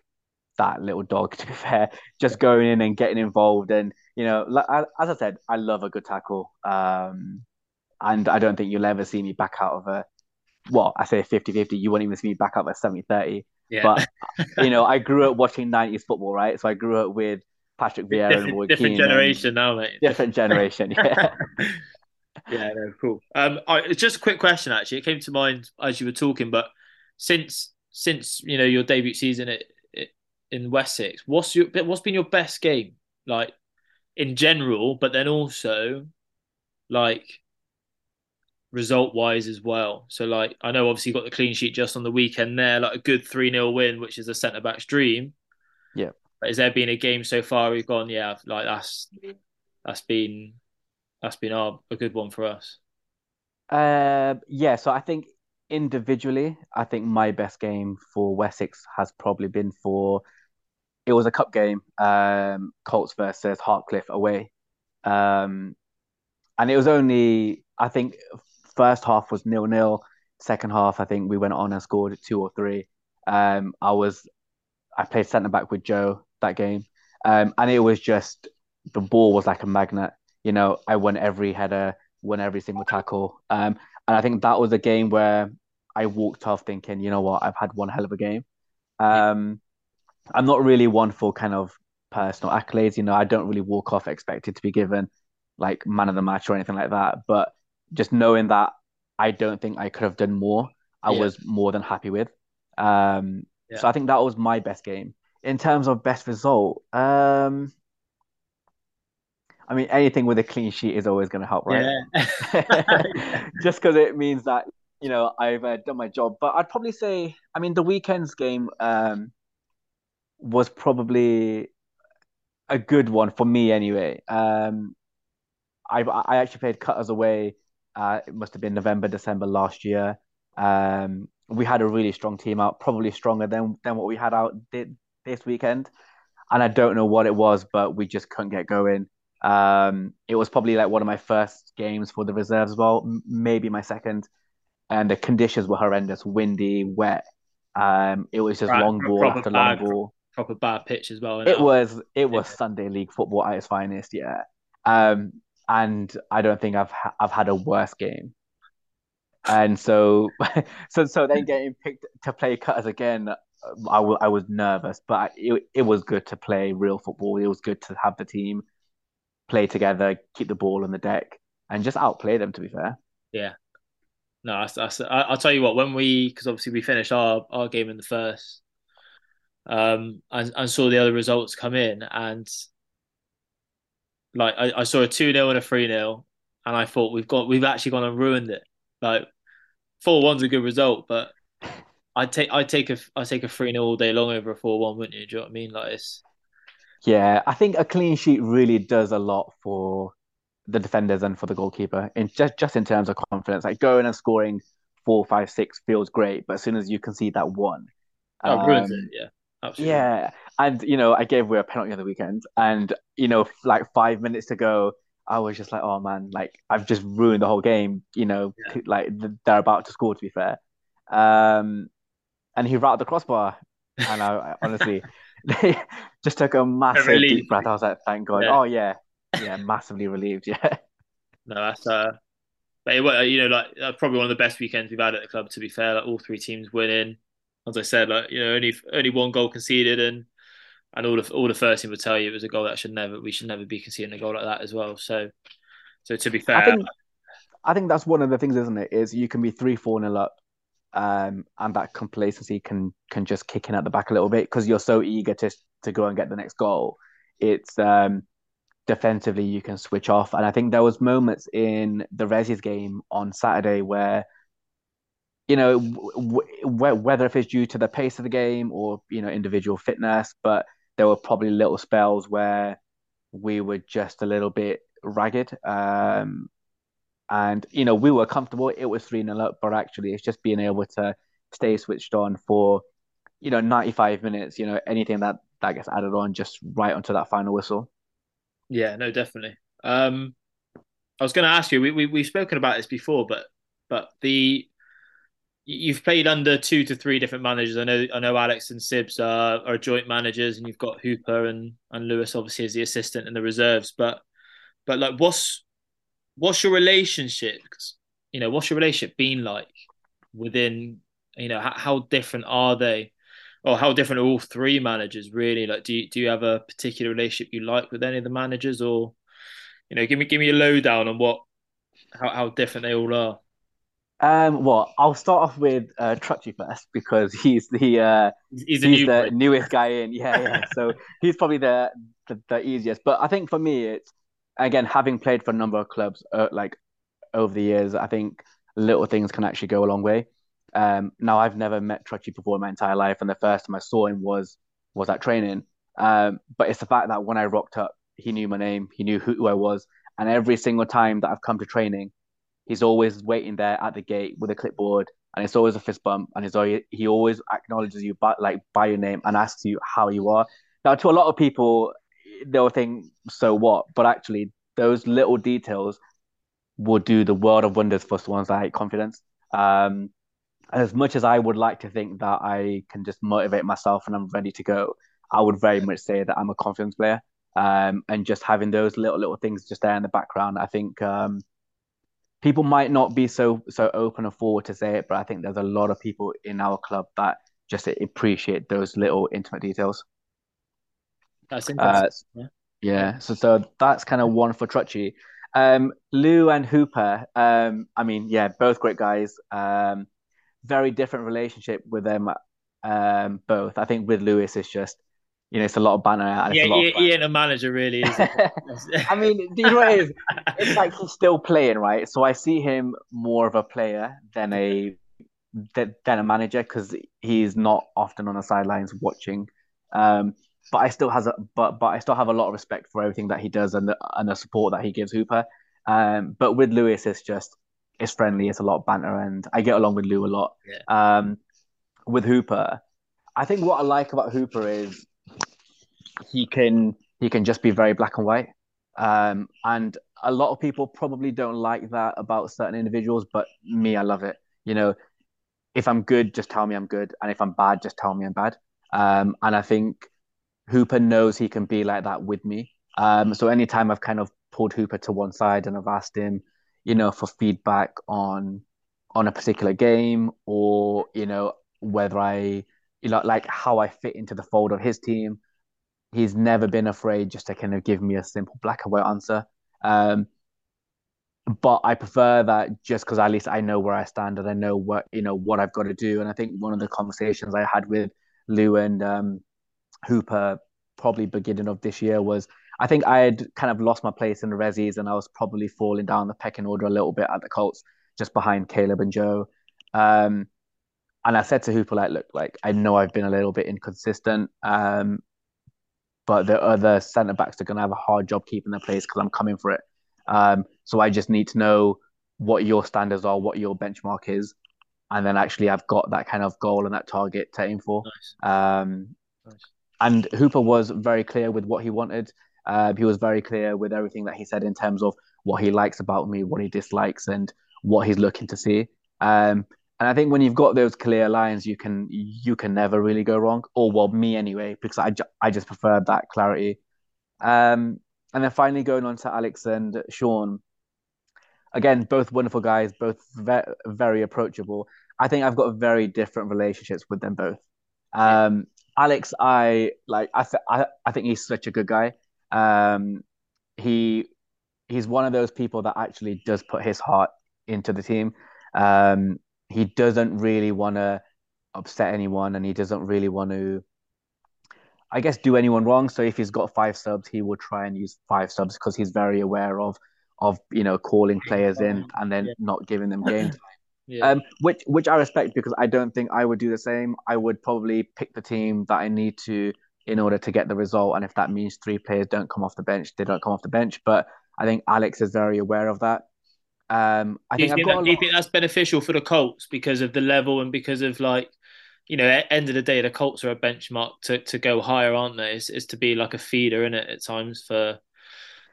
[0.59, 1.37] that little dog.
[1.37, 4.67] To be fair, just going in and getting involved, and you know, like,
[4.99, 6.51] as I said, I love a good tackle.
[6.65, 7.43] Um,
[8.01, 10.05] and I don't think you'll ever see me back out of a
[10.71, 11.79] well, I say 50-50.
[11.79, 13.45] You won't even see me back out of a 70-30.
[13.69, 13.83] Yeah.
[13.83, 14.09] But
[14.65, 16.59] you know, I grew up watching 90s football, right?
[16.59, 17.41] So I grew up with
[17.79, 19.99] Patrick Vieira different, and Roy different Keane generation now, mate.
[20.01, 21.35] Different generation, yeah.
[22.51, 23.21] yeah, no, cool.
[23.35, 24.73] Um, I, just a quick question.
[24.73, 26.51] Actually, it came to mind as you were talking.
[26.51, 26.67] But
[27.17, 29.65] since since you know your debut season at,
[29.97, 30.09] at,
[30.51, 32.95] in Wessex, what's your what's been your best game
[33.27, 33.53] like
[34.17, 34.97] in general?
[34.97, 36.07] But then also
[36.89, 37.27] like
[38.73, 40.07] result wise as well.
[40.09, 42.81] So like I know obviously you got the clean sheet just on the weekend there,
[42.81, 45.35] like a good three 0 win, which is a centre back's dream.
[45.95, 46.11] Yeah.
[46.45, 49.09] Has there been a game so far we've gone, yeah, like that's
[49.85, 50.55] that's been
[51.23, 52.79] that's been our, a good one for us?
[53.71, 55.27] Uh, yeah, so I think
[55.71, 60.23] individually, I think my best game for Wessex has probably been for
[61.07, 64.51] it was a cup game, um, Colts versus Hartcliffe away.
[65.05, 65.77] Um,
[66.59, 68.17] and it was only I think
[68.77, 70.03] first half was nil nil.
[70.41, 72.89] Second half, I think we went on and scored two or three.
[73.27, 74.29] Um, I was
[74.97, 76.85] I played centre back with Joe that game,
[77.25, 78.49] um, and it was just
[78.93, 80.13] the ball was like a magnet.
[80.45, 83.79] You know, I won every header, won every single tackle, um,
[84.09, 85.51] and I think that was a game where
[85.95, 88.45] I walked off thinking, you know what, I've had one hell of a game.
[88.99, 89.61] Um,
[90.35, 91.73] I'm not really one for kind of
[92.11, 92.97] personal accolades.
[92.97, 95.09] You know, I don't really walk off expected to be given
[95.59, 97.19] like man of the match or anything like that.
[97.27, 97.53] But
[97.93, 98.73] just knowing that
[99.19, 100.69] I don't think I could have done more,
[101.03, 101.21] I yeah.
[101.21, 102.29] was more than happy with.
[102.77, 103.79] Um, yeah.
[103.79, 105.15] So I think that was my best game.
[105.43, 107.73] In terms of best result, um,
[109.69, 111.87] I mean, anything with a clean sheet is always going to help, right?
[112.15, 113.05] Yeah.
[113.63, 114.65] Just because it means that
[115.01, 116.37] you know I've uh, done my job.
[116.41, 119.33] But I'd probably say, I mean, the weekend's game, um,
[120.39, 121.69] was probably
[122.69, 124.23] a good one for me anyway.
[124.29, 124.95] Um,
[125.89, 127.57] I I actually played Cutters away.
[127.95, 130.19] Uh, it must have been November, December last year.
[130.57, 134.35] Um, we had a really strong team out, probably stronger than than what we had
[134.35, 135.89] out did this weekend.
[136.51, 139.09] And I don't know what it was, but we just couldn't get going.
[139.43, 143.21] Um, it was probably like one of my first games for the reserves as well,
[143.27, 144.29] maybe my second.
[144.89, 147.27] And the conditions were horrendous, windy, wet.
[147.75, 150.15] Um, it was just right, long ball after bad, long ball.
[150.33, 151.41] Proper bad pitch as well.
[151.41, 152.57] It, it was it was yeah.
[152.57, 154.43] Sunday league football at its finest, yeah.
[154.85, 155.33] Um,
[155.69, 158.35] and I don't think I've ha- I've had a worse game.
[159.49, 160.31] And so,
[160.91, 165.33] so so then getting picked to play cutters again, I, w- I was nervous, but
[165.37, 167.37] it it was good to play real football.
[167.37, 168.63] It was good to have the team
[169.49, 171.39] play together, keep the ball on the deck,
[171.71, 172.53] and just outplay them.
[172.53, 172.99] To be fair.
[173.33, 173.53] Yeah.
[174.45, 175.75] No, I, I, will tell you what.
[175.75, 178.63] When we, because obviously we finished our, our game in the first,
[179.67, 182.49] um, and, and saw the other results come in, and
[184.37, 186.25] like I, I saw a two 0 and a three 0
[186.65, 188.63] and I thought we've got we've actually gone and ruined it.
[189.01, 189.27] Like
[190.01, 191.33] four one's a good result, but
[192.15, 194.57] I'd take I take a I take a three 0 all day long over a
[194.57, 195.27] four one, wouldn't you?
[195.27, 195.71] Do you know what I mean?
[195.73, 196.23] Like it's
[197.05, 200.13] yeah, I think a clean sheet really does a lot for
[200.67, 203.65] the defenders and for the goalkeeper, in just just in terms of confidence.
[203.65, 204.61] Like going and scoring
[205.05, 207.87] four, five, six feels great, but as soon as you concede that one,
[208.45, 209.05] oh, um, ruins it.
[209.13, 209.29] Yeah,
[209.63, 209.95] absolutely.
[209.95, 213.47] Yeah, and you know, I gave away a penalty on the weekend, and you know,
[213.65, 214.93] like five minutes to go,
[215.29, 218.03] I was just like, oh man, like I've just ruined the whole game.
[218.15, 218.83] You know, yeah.
[218.87, 219.09] like
[219.45, 220.15] they're about to score.
[220.15, 220.59] To be fair,
[221.11, 221.89] um,
[222.57, 223.57] and he routed the crossbar,
[223.99, 225.03] and I, I honestly.
[226.25, 227.67] just took a massive deep breath.
[227.67, 228.43] I was like, thank God.
[228.43, 228.59] Yeah.
[228.59, 228.95] Oh yeah,
[229.41, 230.47] yeah, massively relieved.
[230.49, 230.79] Yeah.
[231.49, 232.11] No, that's uh,
[232.85, 235.23] but it, you know, like that's probably one of the best weekends we've had at
[235.23, 235.51] the club.
[235.51, 237.17] To be fair, like all three teams winning.
[237.69, 240.25] As I said, like you know, only only one goal conceded, and
[240.97, 242.79] and all the all the first team would tell you it was a goal that
[242.79, 244.97] should never we should never be conceding a goal like that as well.
[244.97, 245.31] So,
[246.03, 246.87] so to be fair, I think,
[247.65, 248.93] I think that's one of the things, isn't it?
[248.93, 250.35] Is you can be three four nil up
[250.97, 254.45] um, and that complacency can can just kick in at the back a little bit
[254.45, 255.51] because you're so eager to
[255.83, 256.97] to go and get the next goal.
[257.39, 258.23] It's um,
[258.87, 263.03] defensively you can switch off, and I think there was moments in the Resi's game
[263.11, 264.25] on Saturday where
[265.49, 269.03] you know w- w- whether if it's due to the pace of the game or
[269.11, 270.65] you know individual fitness, but
[270.97, 272.81] there were probably little spells where
[273.33, 275.57] we were just a little bit ragged.
[275.65, 276.49] Um,
[277.31, 278.69] and you know we were comfortable.
[278.69, 281.15] It was three 0 up, but actually it's just being able to
[281.53, 282.83] stay switched on for
[283.41, 284.59] you know ninety five minutes.
[284.59, 287.91] You know anything that that gets added on just right onto that final whistle.
[288.69, 289.57] Yeah, no, definitely.
[289.85, 290.35] Um,
[291.21, 291.81] I was going to ask you.
[291.81, 293.47] We, we we've spoken about this before, but
[293.89, 294.69] but the
[295.67, 297.77] you've played under two to three different managers.
[297.77, 301.47] I know I know Alex and Sibs are, are joint managers, and you've got Hooper
[301.47, 303.93] and and Lewis obviously as the assistant in the reserves.
[303.97, 304.21] But
[304.87, 305.65] but like, what's
[306.37, 307.61] what's your relationship?
[308.33, 309.69] You know, what's your relationship been like
[310.33, 311.01] within?
[311.37, 313.13] You know, how, how different are they?
[313.65, 315.67] Or how different are all three managers really?
[315.67, 318.31] Like, do you do you have a particular relationship you like with any of the
[318.31, 319.15] managers, or
[319.91, 321.41] you know, give me give me a lowdown on what
[322.13, 323.41] how how different they all are.
[324.21, 328.89] Um, well, I'll start off with uh, Truchy first because he's the uh, he's, the,
[328.89, 330.13] he's the newest guy in.
[330.13, 330.61] Yeah, yeah.
[330.75, 331.91] so he's probably the,
[332.29, 333.03] the, the easiest.
[333.05, 334.13] But I think for me, it's
[334.59, 336.77] again, having played for a number of clubs, uh, like
[337.35, 338.43] over the years, I think
[338.75, 340.27] little things can actually go a long way.
[340.75, 343.75] Um, now I've never met Truchy before in my entire life, and the first time
[343.75, 344.57] I saw him was
[344.95, 345.65] was at training.
[345.99, 349.05] Um, but it's the fact that when I rocked up, he knew my name, he
[349.05, 349.87] knew who, who I was,
[350.19, 352.13] and every single time that I've come to training,
[352.67, 356.03] he's always waiting there at the gate with a clipboard, and it's always a fist
[356.03, 359.65] bump, and he's always, he always acknowledges you by like by your name and asks
[359.65, 360.47] you how you are.
[360.85, 361.93] Now, to a lot of people,
[362.47, 363.87] they'll think, so what?
[363.95, 365.99] But actually, those little details
[366.79, 369.23] will do the world of wonders for someone's like confidence.
[369.55, 370.11] Um,
[370.73, 374.17] as much as I would like to think that I can just motivate myself and
[374.17, 374.95] I'm ready to go,
[375.31, 377.21] I would very much say that I'm a confidence player.
[377.57, 381.01] Um, and just having those little little things just there in the background, I think
[381.01, 381.41] um,
[382.43, 385.43] people might not be so so open and forward to say it, but I think
[385.43, 390.05] there's a lot of people in our club that just appreciate those little intimate details.
[391.51, 392.29] That's interesting.
[392.37, 392.47] Uh,
[392.81, 392.93] yeah.
[392.93, 393.19] yeah.
[393.19, 395.15] So so that's kind of one for Truchy.
[395.55, 397.27] Um, Lou and Hooper.
[397.35, 399.35] Um, I mean, yeah, both great guys.
[399.51, 400.07] Um,
[400.65, 402.29] very different relationship with them.
[402.83, 403.79] Um, both.
[403.79, 404.97] I think with Lewis, it's just
[405.51, 406.25] you know, it's a lot of banner.
[406.27, 408.03] And yeah, he, he ain't a manager, really.
[409.09, 410.13] I mean, you know what it is?
[410.59, 412.09] It's like he's still playing, right?
[412.09, 414.97] So I see him more of a player than a
[415.75, 419.49] than a manager because he's not often on the sidelines watching
[419.93, 420.35] Um,
[420.73, 423.03] but I still has a but but I still have a lot of respect for
[423.03, 425.45] everything that he does and the and the support that he gives Hooper.
[425.87, 427.57] Um, but with Lewis, it's just
[428.01, 430.55] it's friendly, it's a lot of banter, and I get along with Lou a lot.
[430.67, 431.19] Yeah.
[431.19, 431.39] Um,
[432.07, 432.81] with Hooper,
[433.37, 435.07] I think what I like about Hooper is
[436.31, 438.49] he can he can just be very black and white.
[438.99, 443.97] Um, and a lot of people probably don't like that about certain individuals, but me,
[443.97, 444.37] I love it.
[444.65, 444.95] You know,
[445.75, 448.27] if I'm good, just tell me I'm good, and if I'm bad, just tell me
[448.27, 448.57] I'm bad.
[448.93, 450.07] Um, and I think
[450.71, 452.73] Hooper knows he can be like that with me.
[452.99, 456.43] Um, so anytime I've kind of pulled Hooper to one side and I've asked him,
[456.85, 458.63] you know, for feedback on
[459.15, 462.65] on a particular game or you know whether I,
[463.03, 465.39] you know, like how I fit into the fold of his team,
[466.13, 469.07] he's never been afraid just to kind of give me a simple black and white
[469.07, 469.47] answer.
[469.83, 470.27] Um,
[471.63, 474.55] but I prefer that just because at least I know where I stand and I
[474.55, 476.21] know what you know what I've got to do.
[476.21, 478.11] And I think one of the conversations I had with
[478.49, 479.41] Lou and um,
[480.07, 480.59] Hooper
[480.97, 482.49] probably beginning of this year was
[482.81, 485.29] I think I had kind of lost my place in the Rezzies and I was
[485.29, 487.83] probably falling down the pecking order a little bit at the Colts,
[488.19, 489.49] just behind Caleb and Joe.
[489.95, 490.49] Um,
[491.25, 493.67] and I said to Hooper, like, look, like I know I've been a little bit
[493.67, 495.21] inconsistent, um,
[496.27, 499.05] but the other centre backs are going to have a hard job keeping their place
[499.05, 499.81] because I'm coming for it.
[500.27, 501.99] Um, so I just need to know
[502.39, 504.55] what your standards are, what your benchmark is,
[505.11, 508.03] and then actually I've got that kind of goal and that target to aim for.
[508.05, 508.53] Nice.
[508.53, 509.09] Um,
[509.47, 509.55] Nice.
[510.01, 512.31] and Hooper was very clear with what he wanted.
[512.67, 515.71] Uh, he was very clear with everything that he said in terms of what he
[515.71, 518.89] likes about me, what he dislikes, and what he's looking to see.
[519.21, 519.65] Um,
[519.99, 523.25] and I think when you've got those clear lines, you can you can never really
[523.25, 523.63] go wrong.
[523.75, 526.79] Or well, me anyway, because I, ju- I just prefer that clarity.
[527.41, 528.01] Um,
[528.35, 530.61] and then finally going on to Alex and Sean.
[531.73, 534.89] Again, both wonderful guys, both ve- very approachable.
[535.19, 537.59] I think I've got very different relationships with them both.
[538.15, 538.67] Um,
[538.99, 540.31] Alex, I like.
[540.35, 542.15] I, th- I I think he's such a good guy.
[542.51, 543.23] Um,
[543.77, 544.27] he
[544.89, 547.31] he's one of those people that actually does put his heart
[547.67, 548.33] into the team.
[548.75, 551.23] Um, he doesn't really want to
[551.75, 553.83] upset anyone, and he doesn't really want to,
[555.13, 556.09] I guess, do anyone wrong.
[556.09, 559.11] So if he's got five subs, he will try and use five subs because he's
[559.11, 559.97] very aware of
[560.39, 562.53] of you know calling players in and then Yeah.
[562.59, 563.59] not giving them game time.
[564.09, 564.31] Yeah.
[564.31, 567.17] Um, which which I respect because I don't think I would do the same.
[567.27, 569.73] I would probably pick the team that I need to
[570.07, 572.77] in order to get the result, and if that means three players don't come off
[572.77, 574.01] the bench, they don't come off the bench.
[574.05, 574.29] But
[574.61, 576.23] I think Alex is very aware of that.
[576.89, 579.13] Um, I do you think I've think, got that, do you think that's beneficial for
[579.13, 581.51] the Colts because of the level and because of like,
[582.07, 584.81] you know, at end of the day, the Colts are a benchmark to, to go
[584.81, 585.55] higher, aren't they?
[585.55, 587.99] Is is to be like a feeder in it at times for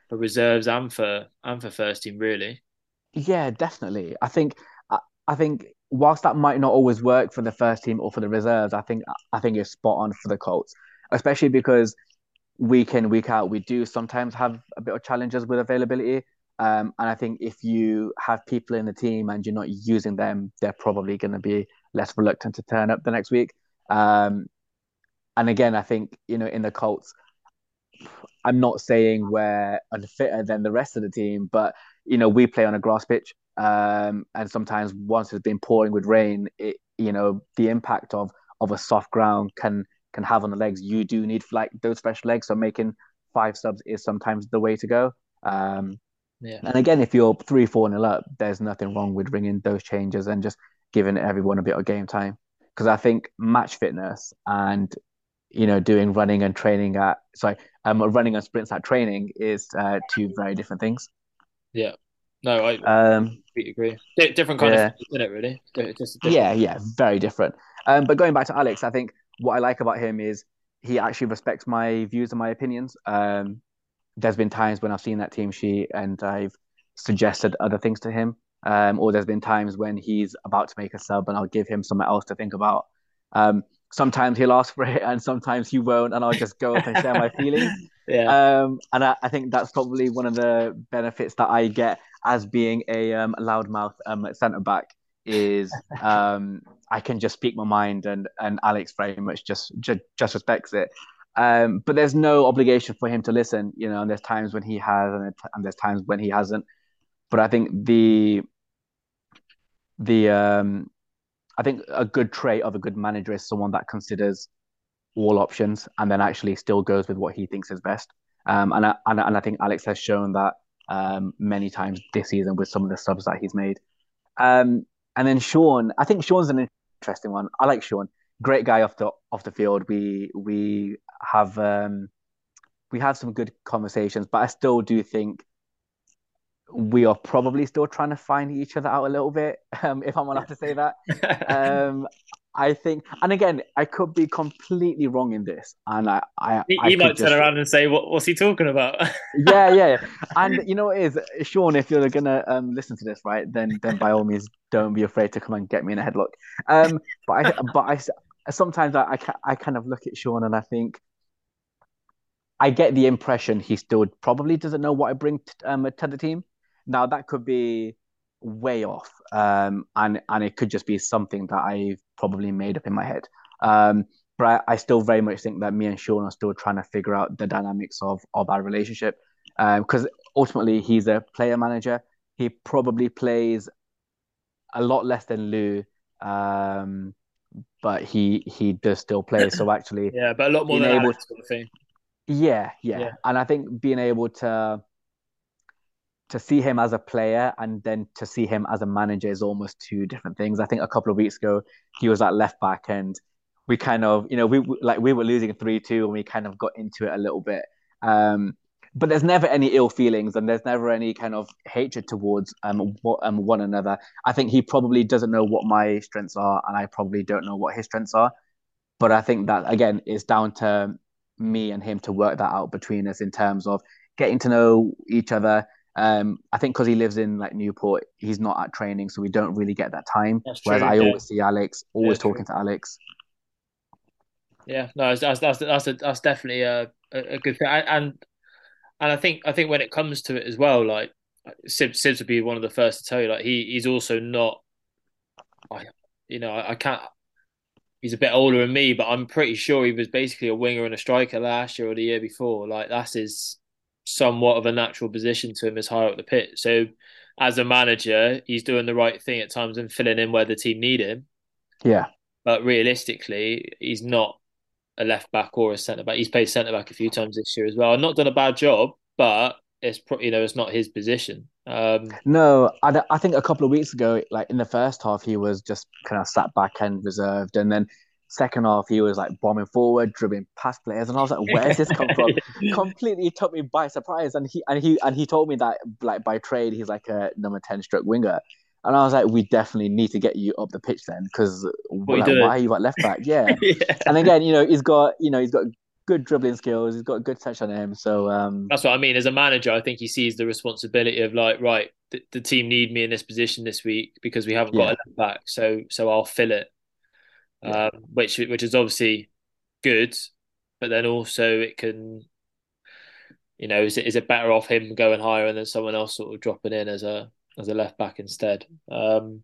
[0.10, 2.62] for reserves and for and for first team, really.
[3.14, 4.16] Yeah, definitely.
[4.22, 4.56] I think
[4.90, 8.20] I, I think whilst that might not always work for the first team or for
[8.20, 10.74] the reserves, I think I think it's spot on for the Colts,
[11.12, 11.96] especially because
[12.60, 16.24] week in week out we do sometimes have a bit of challenges with availability.
[16.60, 20.16] Um, and I think if you have people in the team and you're not using
[20.16, 23.52] them, they're probably going to be less reluctant to turn up the next week.
[23.90, 24.48] Um,
[25.36, 27.14] and again, I think you know in the Colts,
[28.46, 31.74] I'm not saying we're unfitter than the rest of the team, but
[32.06, 35.92] you know we play on a grass pitch, um, and sometimes once it's been pouring
[35.92, 40.44] with rain, it you know the impact of of a soft ground can can have
[40.44, 40.82] on the legs.
[40.82, 42.96] You do need like those fresh legs, so making
[43.34, 45.12] five subs is sometimes the way to go.
[45.44, 46.00] Um,
[46.44, 46.60] Yeah.
[46.64, 50.28] and again, if you're three, four nil up, there's nothing wrong with bringing those changes
[50.28, 50.58] and just
[50.92, 52.38] giving everyone a bit of game time.
[52.76, 54.94] Because I think match fitness and
[55.50, 59.68] you know doing running and training at sorry, um, running and sprints at training is
[59.78, 61.08] uh, two very different things.
[61.72, 61.94] Yeah.
[62.44, 63.96] No, I Um, agree.
[64.18, 64.88] Di- different kind Yeah.
[64.88, 65.32] of, isn't it?
[65.32, 65.62] Really?
[65.76, 67.56] Just a different- yeah, yeah, very different.
[67.88, 70.44] Um, but going back to Alex, I think what I like about him is
[70.82, 72.98] he actually respects my views and my opinions.
[73.06, 73.62] Um,
[74.18, 76.54] there's been times when I've seen that team sheet and I've
[76.96, 78.36] suggested other things to him.
[78.66, 81.68] Um, or there's been times when he's about to make a sub and I'll give
[81.68, 82.86] him something else to think about.
[83.34, 86.88] Um, sometimes he'll ask for it and sometimes he won't, and I'll just go up
[86.88, 87.72] and share my feelings.
[88.08, 88.62] Yeah.
[88.64, 92.46] Um, and I, I think that's probably one of the benefits that I get as
[92.46, 94.96] being a um, loudmouth um, centre back
[95.26, 100.02] is um, I can just speak my mind, and and Alex very much just just,
[100.18, 100.90] just respects it.
[101.36, 104.02] Um, but there's no obligation for him to listen, you know.
[104.02, 106.66] And there's times when he has, and, and there's times when he hasn't.
[107.30, 108.42] But I think the
[109.98, 110.90] the um,
[111.58, 114.48] I think a good trait of a good manager is someone that considers
[115.16, 118.12] all options and then actually still goes with what he thinks is best.
[118.46, 120.56] Um, and I, and, and I think Alex has shown that
[120.90, 123.80] um, many times this season with some of the subs that he's made.
[124.38, 126.68] Um, and then Sean, I think Sean's an
[127.00, 127.48] interesting one.
[127.60, 128.10] I like Sean
[128.44, 129.84] great guy off the off the field.
[129.88, 130.98] We we
[131.32, 132.10] have um,
[132.92, 135.44] we have some good conversations, but I still do think
[136.72, 140.18] we are probably still trying to find each other out a little bit, um, if
[140.18, 140.96] I'm allowed to say that.
[141.50, 142.08] um,
[142.56, 146.78] I think, and again, I could be completely wrong in this, and I, I, he,
[146.80, 147.22] I he might just...
[147.22, 149.02] turn around and say, "What, what's he talking about?"
[149.48, 150.06] yeah, yeah,
[150.36, 153.80] and you know what is, Sean, if you're gonna um, listen to this, right, then
[153.82, 156.28] then by all means, don't be afraid to come and get me in a headlock.
[156.68, 158.14] Um, but I, but
[158.48, 161.00] I, sometimes I, I, I kind of look at Sean and I think.
[162.64, 166.08] I get the impression he still probably doesn't know what I bring to, um, to
[166.08, 166.46] the team.
[166.88, 167.98] Now that could be
[168.40, 172.88] way off, um, and and it could just be something that I've probably made up
[172.88, 173.24] in my head.
[173.62, 174.06] Um,
[174.38, 176.84] but I, I, still very much think that me and Sean are still trying to
[176.84, 179.18] figure out the dynamics of of our relationship,
[179.58, 182.02] because um, ultimately he's a player manager.
[182.38, 183.68] He probably plays
[184.74, 185.84] a lot less than Lou,
[186.22, 187.14] um,
[187.82, 189.50] but he he does still play.
[189.50, 191.68] So actually, yeah, but a lot more than able, sort of thing.
[192.28, 194.84] Yeah, yeah, yeah, and I think being able to
[196.30, 199.42] to see him as a player and then to see him as a manager is
[199.42, 200.60] almost two different things.
[200.60, 201.62] I think a couple of weeks ago
[202.00, 203.16] he was at left back and
[203.68, 206.48] we kind of, you know, we like we were losing three two and we kind
[206.48, 207.66] of got into it a little bit.
[208.02, 208.58] Um,
[208.96, 212.96] but there's never any ill feelings and there's never any kind of hatred towards um,
[213.02, 213.98] what, um one another.
[214.26, 217.56] I think he probably doesn't know what my strengths are and I probably don't know
[217.56, 218.32] what his strengths are.
[219.00, 220.96] But I think that again is down to
[221.38, 223.82] me and him to work that out between us in terms of
[224.18, 225.66] getting to know each other,
[225.96, 229.30] um, I think because he lives in like Newport, he's not at training, so we
[229.30, 230.42] don't really get that time.
[230.46, 231.02] That's Whereas true, I yeah.
[231.04, 232.56] always see Alex, always yeah, talking true.
[232.56, 232.98] to Alex.
[234.66, 238.14] Yeah, no, that's that's that's a, that's definitely a, a good thing, and
[239.00, 241.12] and I think I think when it comes to it as well, like
[241.68, 244.20] Sibs, Sibs would be one of the first to tell you, like he he's also
[244.20, 244.62] not,
[245.70, 245.86] I
[246.28, 247.02] you know I, I can't.
[248.04, 250.84] He's a bit older than me, but I'm pretty sure he was basically a winger
[250.84, 252.68] and a striker last year or the year before.
[252.68, 253.58] Like that's his
[254.04, 256.52] somewhat of a natural position to him as high up the pit.
[256.56, 256.88] So
[257.40, 260.58] as a manager, he's doing the right thing at times and filling in where the
[260.58, 261.28] team need him.
[261.82, 262.08] Yeah.
[262.44, 264.38] But realistically, he's not
[264.98, 266.18] a left back or a centre back.
[266.18, 267.98] He's played centre back a few times this year as well.
[267.98, 271.48] Not done a bad job, but it's you know it's not his position.
[271.66, 275.24] Um, no, I, I think a couple of weeks ago, like in the first half,
[275.24, 277.88] he was just kind of sat back and reserved, and then
[278.34, 281.78] Second half, he was like bombing forward, dribbling past players, and I was like, "Where's
[281.78, 282.32] this come from?"
[282.74, 286.24] Completely took me by surprise, and he and he and he told me that like
[286.24, 288.40] by trade, he's like a number ten stroke winger,
[288.84, 291.64] and I was like, "We definitely need to get you up the pitch then, because
[291.92, 293.54] like, why are you at left back?" Yeah.
[293.62, 293.98] yeah.
[294.08, 295.66] and again, you know, he's got you know he's got
[296.08, 296.96] good dribbling skills.
[296.96, 297.96] He's got a good touch on him.
[297.96, 298.68] So um...
[298.70, 299.16] that's what I mean.
[299.16, 302.70] As a manager, I think he sees the responsibility of like, right, the, the team
[302.70, 304.90] need me in this position this week because we haven't got yeah.
[304.90, 305.40] a left back.
[305.46, 306.68] So so I'll fill it
[307.64, 309.30] um, which which is obviously
[309.84, 310.16] good,
[310.80, 312.22] but then also it can,
[313.58, 316.18] you know, is it is it better off him going higher and then someone else
[316.18, 318.66] sort of dropping in as a as a left back instead?
[318.92, 319.44] Um,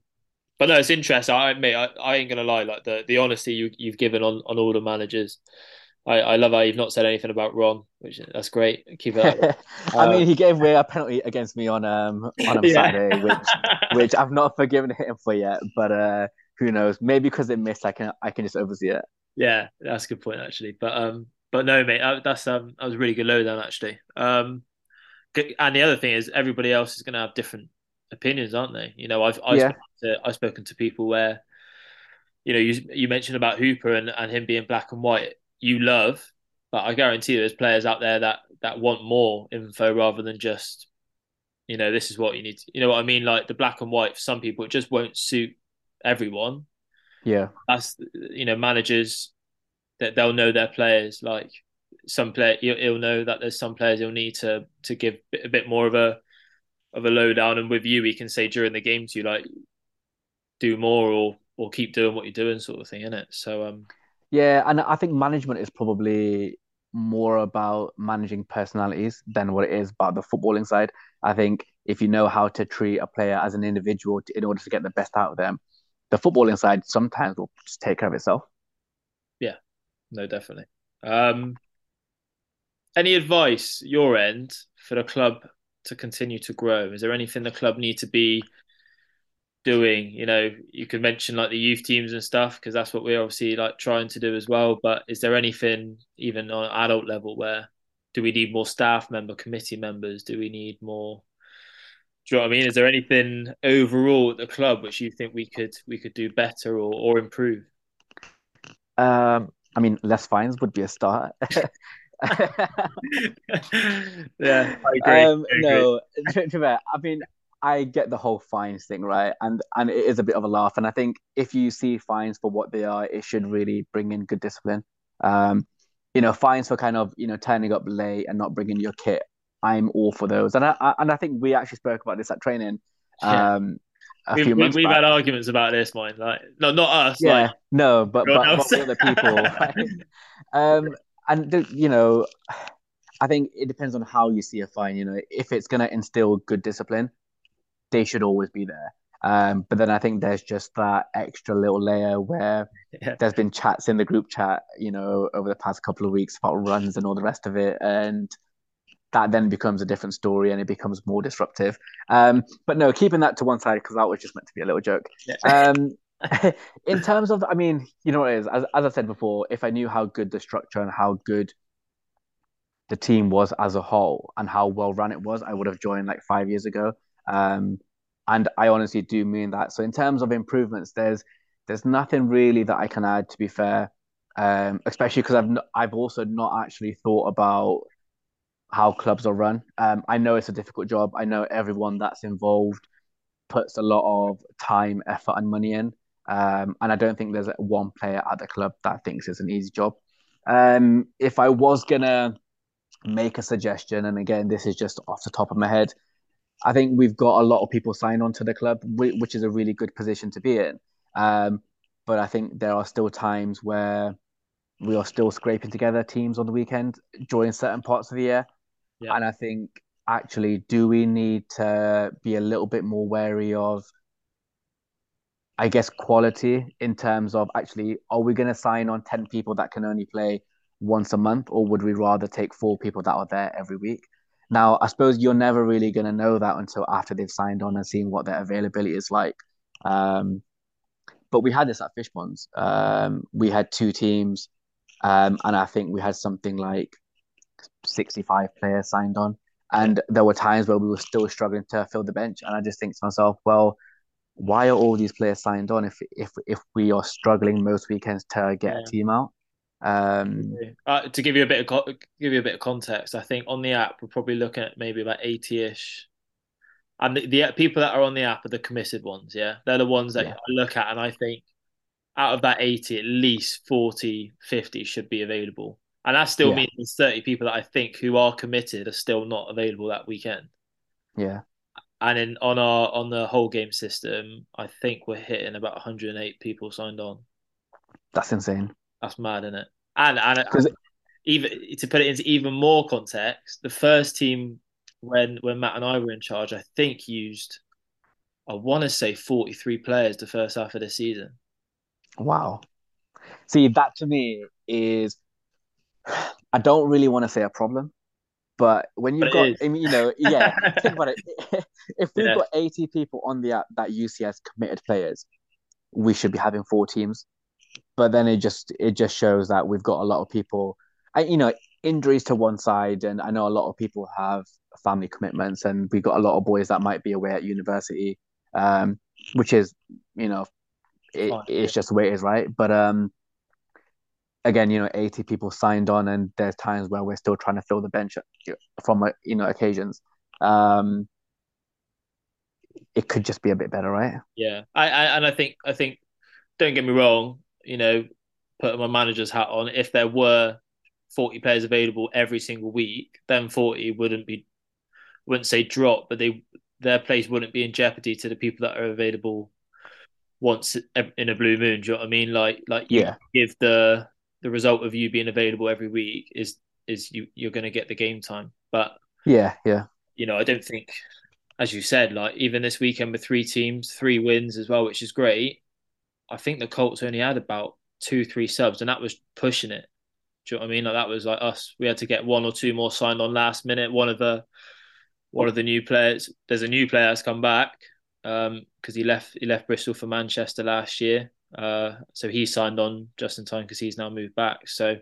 [0.57, 1.33] but no, it's interesting.
[1.33, 4.41] I admit, I, I ain't gonna lie, like the, the honesty you you've given on,
[4.45, 5.37] on all the managers.
[6.07, 8.85] I, I love how you've not said anything about Ron, which that's great.
[8.99, 9.59] Keep it up.
[9.95, 12.73] I um, mean, he gave away a penalty against me on um on yeah.
[12.73, 13.37] Saturday, which
[13.93, 15.59] which I've not forgiven him for yet.
[15.75, 16.99] But uh, who knows?
[17.01, 19.05] Maybe because it missed, I can I can just oversee it.
[19.35, 20.75] Yeah, that's a good point actually.
[20.79, 23.99] But um, but no, mate, that's um, that was really good lowdown actually.
[24.15, 24.63] Um,
[25.59, 27.69] and the other thing is everybody else is going to have different
[28.11, 28.93] opinions, aren't they?
[28.97, 29.69] You know, I've I've, yeah.
[29.69, 31.43] spoken, to, I've spoken to people where,
[32.43, 35.33] you know, you you mentioned about Hooper and, and him being black and white.
[35.59, 36.25] You love,
[36.71, 40.87] but I guarantee there's players out there that that want more info rather than just,
[41.67, 42.57] you know, this is what you need.
[42.57, 43.23] To, you know what I mean?
[43.23, 45.51] Like the black and white for some people, it just won't suit
[46.03, 46.65] everyone.
[47.23, 49.31] Yeah, that's you know managers
[49.99, 51.19] that they'll know their players.
[51.21, 51.51] Like
[52.07, 55.67] some player, he'll know that there's some players he'll need to to give a bit
[55.67, 56.17] more of a
[56.93, 57.57] of a lowdown.
[57.57, 59.45] And with you, he can say during the game to you like
[60.59, 63.27] do more or or keep doing what you're doing, sort of thing, isn't it?
[63.31, 63.85] So um,
[64.31, 66.59] yeah, and I think management is probably
[66.93, 70.91] more about managing personalities than what it is about the footballing side.
[71.21, 74.43] I think if you know how to treat a player as an individual to, in
[74.43, 75.59] order to get the best out of them,
[76.11, 78.43] the footballing side sometimes will just take care of itself.
[79.39, 79.55] Yeah,
[80.11, 80.65] no, definitely.
[81.03, 81.55] Um,
[82.95, 85.47] any advice your end for the club
[85.85, 86.91] to continue to grow?
[86.91, 88.43] Is there anything the club need to be
[89.71, 90.11] doing?
[90.11, 93.21] You know, you could mention like the youth teams and stuff because that's what we're
[93.21, 94.79] obviously like trying to do as well.
[94.81, 97.69] But is there anything even on adult level where
[98.13, 100.23] do we need more staff member, committee members?
[100.23, 101.21] Do we need more
[102.25, 102.67] do you know what I mean?
[102.67, 106.29] Is there anything overall at the club which you think we could we could do
[106.31, 107.63] better or, or improve?
[108.97, 111.33] Um, I mean, less fines would be a start.
[114.37, 115.23] yeah, I agree.
[115.23, 115.61] Um, I agree.
[115.61, 117.21] no, to, to I mean,
[117.61, 119.33] I get the whole fines thing, right?
[119.41, 120.73] And and it is a bit of a laugh.
[120.77, 124.11] And I think if you see fines for what they are, it should really bring
[124.11, 124.83] in good discipline.
[125.21, 125.67] Um,
[126.13, 128.93] you know, fines for kind of you know turning up late and not bringing your
[128.93, 129.23] kit.
[129.61, 132.31] I'm all for those, and I, I and I think we actually spoke about this
[132.31, 132.79] at training.
[133.21, 133.55] Yeah.
[133.55, 133.77] Um,
[134.27, 134.95] a We've, few we- back.
[134.95, 136.13] had arguments about this, mine.
[136.17, 137.17] Like, no, not us.
[137.19, 139.45] Yeah, Like, no, but but, but the other people?
[140.53, 140.95] Um,
[141.27, 142.25] and you know,
[143.21, 144.95] I think it depends on how you see a fine.
[144.95, 147.09] You know, if it's going to instill good discipline,
[147.91, 148.93] they should always be there.
[149.23, 152.69] Um, but then I think there's just that extra little layer where
[153.01, 153.15] Yeah.
[153.19, 156.37] there's been chats in the group chat, you know, over the past couple of weeks
[156.37, 158.31] about runs and all the rest of it, and
[159.11, 161.77] that then becomes a different story and it becomes more disruptive.
[162.09, 164.61] Um, but no, keeping that to one side because that was just meant to be
[164.61, 165.09] a little joke.
[165.25, 165.35] Yeah.
[165.43, 165.97] Um,
[166.85, 168.47] in terms of, I mean, you know what it is.
[168.47, 171.53] As, as I said before, if I knew how good the structure and how good
[172.89, 175.79] the team was as a whole and how well run it was, I would have
[175.79, 176.93] joined like five years ago.
[177.29, 177.79] Um,
[178.27, 179.73] and I honestly do mean that.
[179.73, 181.23] So in terms of improvements, there's
[181.67, 183.29] there's nothing really that I can add.
[183.29, 183.91] To be fair,
[184.37, 187.81] um, especially because I've n- I've also not actually thought about
[188.71, 189.61] how clubs are run.
[189.77, 191.11] Um, I know it's a difficult job.
[191.17, 192.87] I know everyone that's involved
[193.49, 195.93] puts a lot of time, effort, and money in.
[196.27, 199.49] Um, and I don't think there's one player at the club that thinks it's an
[199.49, 199.93] easy job.
[200.47, 202.35] Um, if I was gonna
[203.05, 205.93] make a suggestion, and again, this is just off the top of my head,
[206.63, 209.43] I think we've got a lot of people signed on to the club, which is
[209.43, 210.79] a really good position to be in.
[211.15, 211.61] Um,
[212.05, 214.15] but I think there are still times where
[214.81, 216.99] we are still scraping together teams on the weekend
[217.29, 218.47] during certain parts of the year.
[218.99, 219.15] Yeah.
[219.15, 219.69] And I think
[220.07, 223.83] actually, do we need to be a little bit more wary of,
[225.57, 229.55] I guess, quality in terms of actually, are we going to sign on 10 people
[229.55, 230.41] that can only play
[230.79, 234.07] once a month, or would we rather take four people that are there every week?
[234.49, 237.75] Now, I suppose you're never really going to know that until after they've signed on
[237.75, 239.35] and seen what their availability is like.
[239.85, 240.41] Um,
[241.31, 242.47] but we had this at Fishponds.
[242.55, 244.49] Um, we had two teams,
[245.03, 246.95] um, and I think we had something like
[247.85, 249.37] 65 players signed on.
[249.71, 252.39] And there were times where we were still struggling to fill the bench.
[252.41, 253.77] And I just think to myself, well,
[254.33, 258.23] why are all these players signed on if if if we are struggling most weekends
[258.31, 258.79] to get Yeah.
[258.79, 259.31] a team out?
[259.81, 260.53] Um,
[260.85, 261.85] Uh, to give you a bit of co-
[262.19, 264.77] give you a bit of context, I think on the app we're probably looking at
[264.77, 266.07] maybe about eighty-ish,
[266.99, 269.33] and the, the people that are on the app are the committed ones.
[269.35, 270.33] Yeah, they're the ones that Yeah.
[270.33, 271.43] I look at, and I think
[272.17, 276.55] out of that eighty, at least 40, 50 should be available, and that still Yeah.
[276.55, 280.07] means there's thirty people that I think who are committed are still not available that
[280.07, 280.49] weekend.
[281.17, 281.41] yeah,
[282.01, 286.39] And in on our on the whole game system, I think we're hitting about 108
[286.41, 287.25] people signed on.
[288.13, 288.73] that's insane.
[289.01, 289.67] That's mad, isn't it?
[289.95, 290.67] And and 'Cause-
[291.25, 294.59] even to put it into even more context, the first team
[295.01, 297.59] when when Matt and I were in charge, I think used
[298.47, 301.37] I want to say 43 players the first half of the season.
[302.17, 302.61] Wow.
[303.47, 305.17] See, that to me is,
[306.53, 307.93] I don't really want to say a problem,
[308.57, 309.65] but when you've But got.
[309.65, 311.21] I mean, you know, yeah, think about it.
[311.97, 312.35] If we've Yeah.
[312.35, 315.25] got 80 people on the app that see committed players,
[315.91, 317.25] we should be having four teams.
[317.99, 320.77] But then it just it just shows that we've got a lot of people,
[321.13, 321.51] and you know,
[321.83, 324.45] injuries to one side, and I know a lot of people have
[324.85, 328.17] family commitments, and we've got a lot of boys that might be away at university,
[328.53, 329.01] um,
[329.33, 329.73] which is,
[330.15, 330.45] you know,
[331.13, 332.47] it, Fine, it's just the way it is, right?
[332.55, 333.11] But um,
[334.45, 337.63] again, you know, 80 people signed on, and there's times where we're still trying to
[337.63, 338.17] fill the bench
[338.85, 340.01] from you know occasions.
[340.39, 341.09] Um,
[342.95, 344.21] it could just be a bit better, right?
[344.37, 345.99] Yeah, I, I and I think I think
[346.59, 348.07] don't get me wrong, you know,
[348.61, 350.57] putting my manager's hat on, if there were
[351.15, 354.45] 40 players available every single week, then 40 wouldn't be
[355.25, 356.43] wouldn't say drop, but they
[356.79, 359.51] their place wouldn't be in jeopardy to the people that are available
[360.39, 360.77] once
[361.17, 361.81] in a blue moon.
[361.81, 362.33] Do you know what I mean?
[362.33, 363.15] Like like Yeah.
[363.33, 364.07] give the
[364.41, 366.57] the result of you being available every week is
[366.87, 368.93] is you you're going to get the game time, but
[369.25, 370.89] Yeah, yeah, you know, I don't think,
[371.59, 375.01] as you said, like even this weekend with three teams, three wins as well, which
[375.01, 375.59] is great.
[376.29, 379.85] I think the Colts only had about two, three subs, and that was pushing it.
[380.45, 380.83] Do you know what I mean?
[380.85, 381.75] Like that was like us.
[381.79, 383.91] We had to get one or two more signed on last minute.
[383.91, 384.45] One of the
[385.31, 386.31] one of the new players.
[386.47, 387.73] There's a new player that's come back
[388.23, 391.31] because um, he left he left Bristol for Manchester last year.
[391.57, 394.67] Uh, so he signed on just in time because he's now moved back.
[394.67, 394.97] So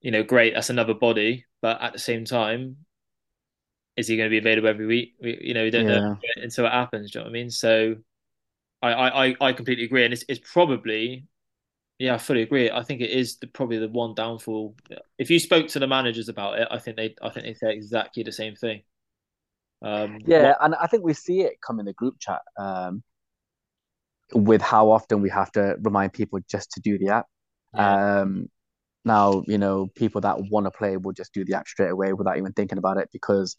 [0.00, 0.54] you know, great.
[0.54, 2.76] That's another body, but at the same time,
[3.96, 5.14] is he going to be available every week?
[5.20, 7.10] We, you know, we don't know until it happens.
[7.10, 7.50] Do you know what I mean?
[7.50, 7.96] So,
[8.82, 11.26] I, I, I completely agree, and it's, it's probably
[11.98, 12.70] Yeah, I fully agree.
[12.70, 14.74] I think it is the, probably the one downfall.
[15.18, 17.74] If you spoke to the managers about it, I think they, I think they say
[17.74, 18.82] exactly the same thing.
[19.82, 23.02] Um, yeah, and I think we see it come in the group chat um,
[24.32, 27.26] with how often we have to remind people just to do the app.
[27.74, 28.20] Yeah.
[28.20, 28.48] Um,
[29.04, 32.14] now, you know, people that want to play will just do the app straight away
[32.14, 33.58] without even thinking about it because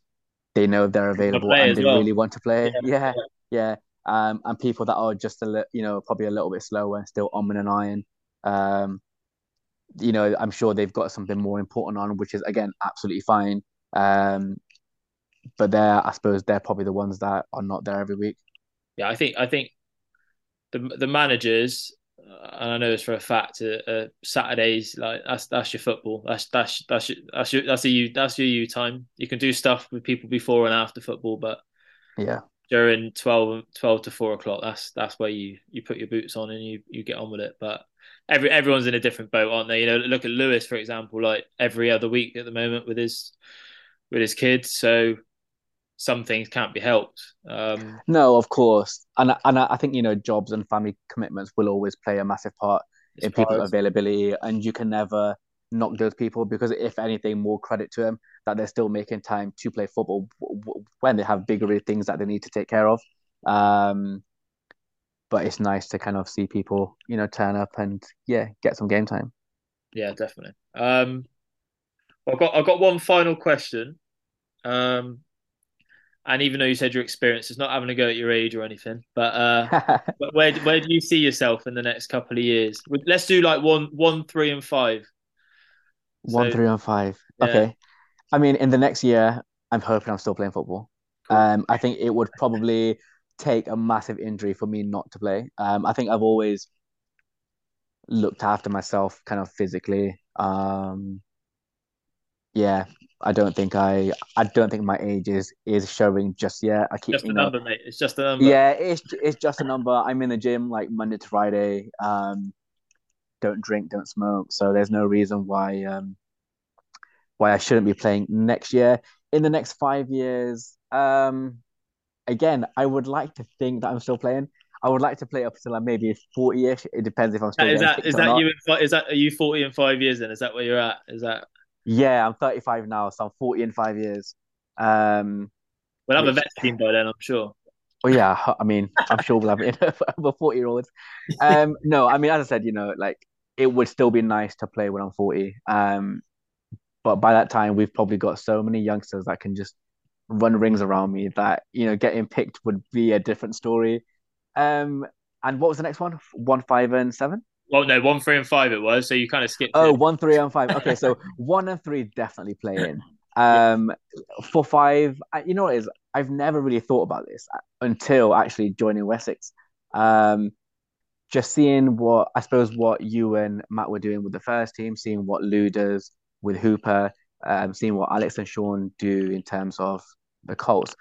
[0.55, 1.97] they know they're available and they well.
[1.97, 2.73] really want to play.
[2.83, 3.13] Yeah, yeah.
[3.51, 3.75] yeah.
[4.05, 7.03] Um, and people that are just a little, you know, probably a little bit slower,
[7.05, 8.03] still on and iron.
[8.43, 9.01] Um,
[9.99, 13.61] you know, I'm sure they've got something more important on, which is again absolutely fine.
[13.93, 14.57] Um,
[15.57, 18.37] but they're, I suppose, they're probably the ones that are not there every week.
[18.97, 19.69] Yeah, I think, I think
[20.71, 25.21] the the managers, uh, and I know this for a fact, uh, uh, Saturdays like
[25.27, 26.23] that's that's your football.
[26.25, 29.07] That's that's that's your, that's your that's a you that's your you time.
[29.17, 31.59] You can do stuff with people before and after football, but
[32.17, 32.39] yeah,
[32.71, 36.49] during 12, 12 to four o'clock, that's that's where you you put your boots on
[36.49, 37.57] and you you get on with it.
[37.59, 37.81] But
[38.29, 39.81] every everyone's in a different boat, aren't they?
[39.81, 42.97] You know, look at Lewis for example, like every other week at the moment with
[42.97, 43.33] his
[44.09, 44.71] with his kids.
[44.71, 45.17] So
[45.97, 47.21] some things can't be helped.
[47.47, 51.67] Um, no, of course, and and I think you know jobs and family commitments will
[51.67, 52.83] always play a massive part
[53.17, 55.35] in people's availability, and you can never
[55.73, 59.53] knock those people because if anything, more credit to them that they're still making time
[59.57, 60.27] to play football
[60.99, 62.99] when they have bigger things that they need to take care of.
[63.45, 64.23] Um,
[65.29, 68.75] but it's nice to kind of see people, you know, turn up and yeah, get
[68.75, 69.31] some game time.
[69.93, 70.53] Yeah, definitely.
[70.75, 71.25] Um,
[72.27, 73.97] I've got I've got one final question.
[74.63, 75.19] Um,
[76.25, 78.55] and even though you said your experience is not having a go at your age
[78.55, 79.99] or anything, but uh,
[80.33, 82.81] where where do you see yourself in the next couple of years?
[83.05, 85.05] Let's do like one, one, three, and five.
[86.23, 87.19] One, so, three, and five.
[87.39, 87.45] Yeah.
[87.47, 87.75] Okay.
[88.31, 90.89] I mean, in the next year, I'm hoping I'm still playing football.
[91.27, 91.37] Cool.
[91.37, 92.99] Um, I think it would probably
[93.37, 95.49] take a massive injury for me not to play.
[95.57, 96.67] Um, I think I've always
[98.07, 100.19] looked after myself, kind of physically.
[100.37, 101.21] Um,
[102.53, 102.85] yeah,
[103.21, 106.87] I don't think I I don't think my age is is showing just yet.
[106.91, 107.81] I keep just a know, number, mate.
[107.85, 108.45] It's just a number.
[108.45, 109.91] Yeah, it's it's just a number.
[109.91, 111.89] I'm in the gym like Monday to Friday.
[112.03, 112.53] Um,
[113.41, 114.47] don't drink, don't smoke.
[114.51, 116.15] So there's no reason why um
[117.41, 119.01] why I shouldn't be playing next year.
[119.33, 121.57] In the next five years, um,
[122.27, 124.47] again, I would like to think that I'm still playing.
[124.83, 126.85] I would like to play up until I'm maybe 40ish.
[126.93, 127.67] It depends if I'm still.
[127.67, 128.51] Is that is that you?
[128.79, 130.19] Is that are you 40 in five years?
[130.19, 130.97] Then is that where you're at?
[131.07, 131.47] Is that?
[131.83, 134.35] Yeah, I'm 35 now, so I'm 40 in five years.
[134.77, 135.49] Um,
[136.07, 136.33] we'll have which...
[136.33, 137.53] a vet team by then, I'm sure.
[138.03, 139.77] Well, yeah, I mean, I'm sure we'll have it
[140.21, 140.89] for 40 year olds.
[141.39, 143.17] Um, no, I mean, as I said, you know, like
[143.57, 145.55] it would still be nice to play when I'm 40.
[145.67, 146.21] Um,
[147.03, 149.75] but by that time, we've probably got so many youngsters that can just
[150.29, 154.03] run rings around me that you know getting picked would be a different story.
[154.55, 155.05] Um,
[155.43, 156.19] and what was the next one?
[156.33, 157.43] One, five, and seven.
[157.69, 159.07] Well, no, one, three, and five it was.
[159.07, 159.71] So you kind of skipped.
[159.73, 159.97] Oh, it.
[159.97, 160.71] one, three, and five.
[160.71, 163.01] Okay, so one and three definitely play in.
[163.35, 163.91] Um,
[164.51, 165.89] for five, you know what is?
[166.13, 167.47] I've never really thought about this
[167.79, 169.53] until actually joining Wessex.
[169.93, 170.51] Um,
[171.31, 174.97] just seeing what I suppose what you and Matt were doing with the first team,
[174.97, 176.11] seeing what Lou does
[176.41, 177.11] with Hooper,
[177.45, 180.01] um, seeing what Alex and Sean do in terms of
[180.43, 180.95] the Colts.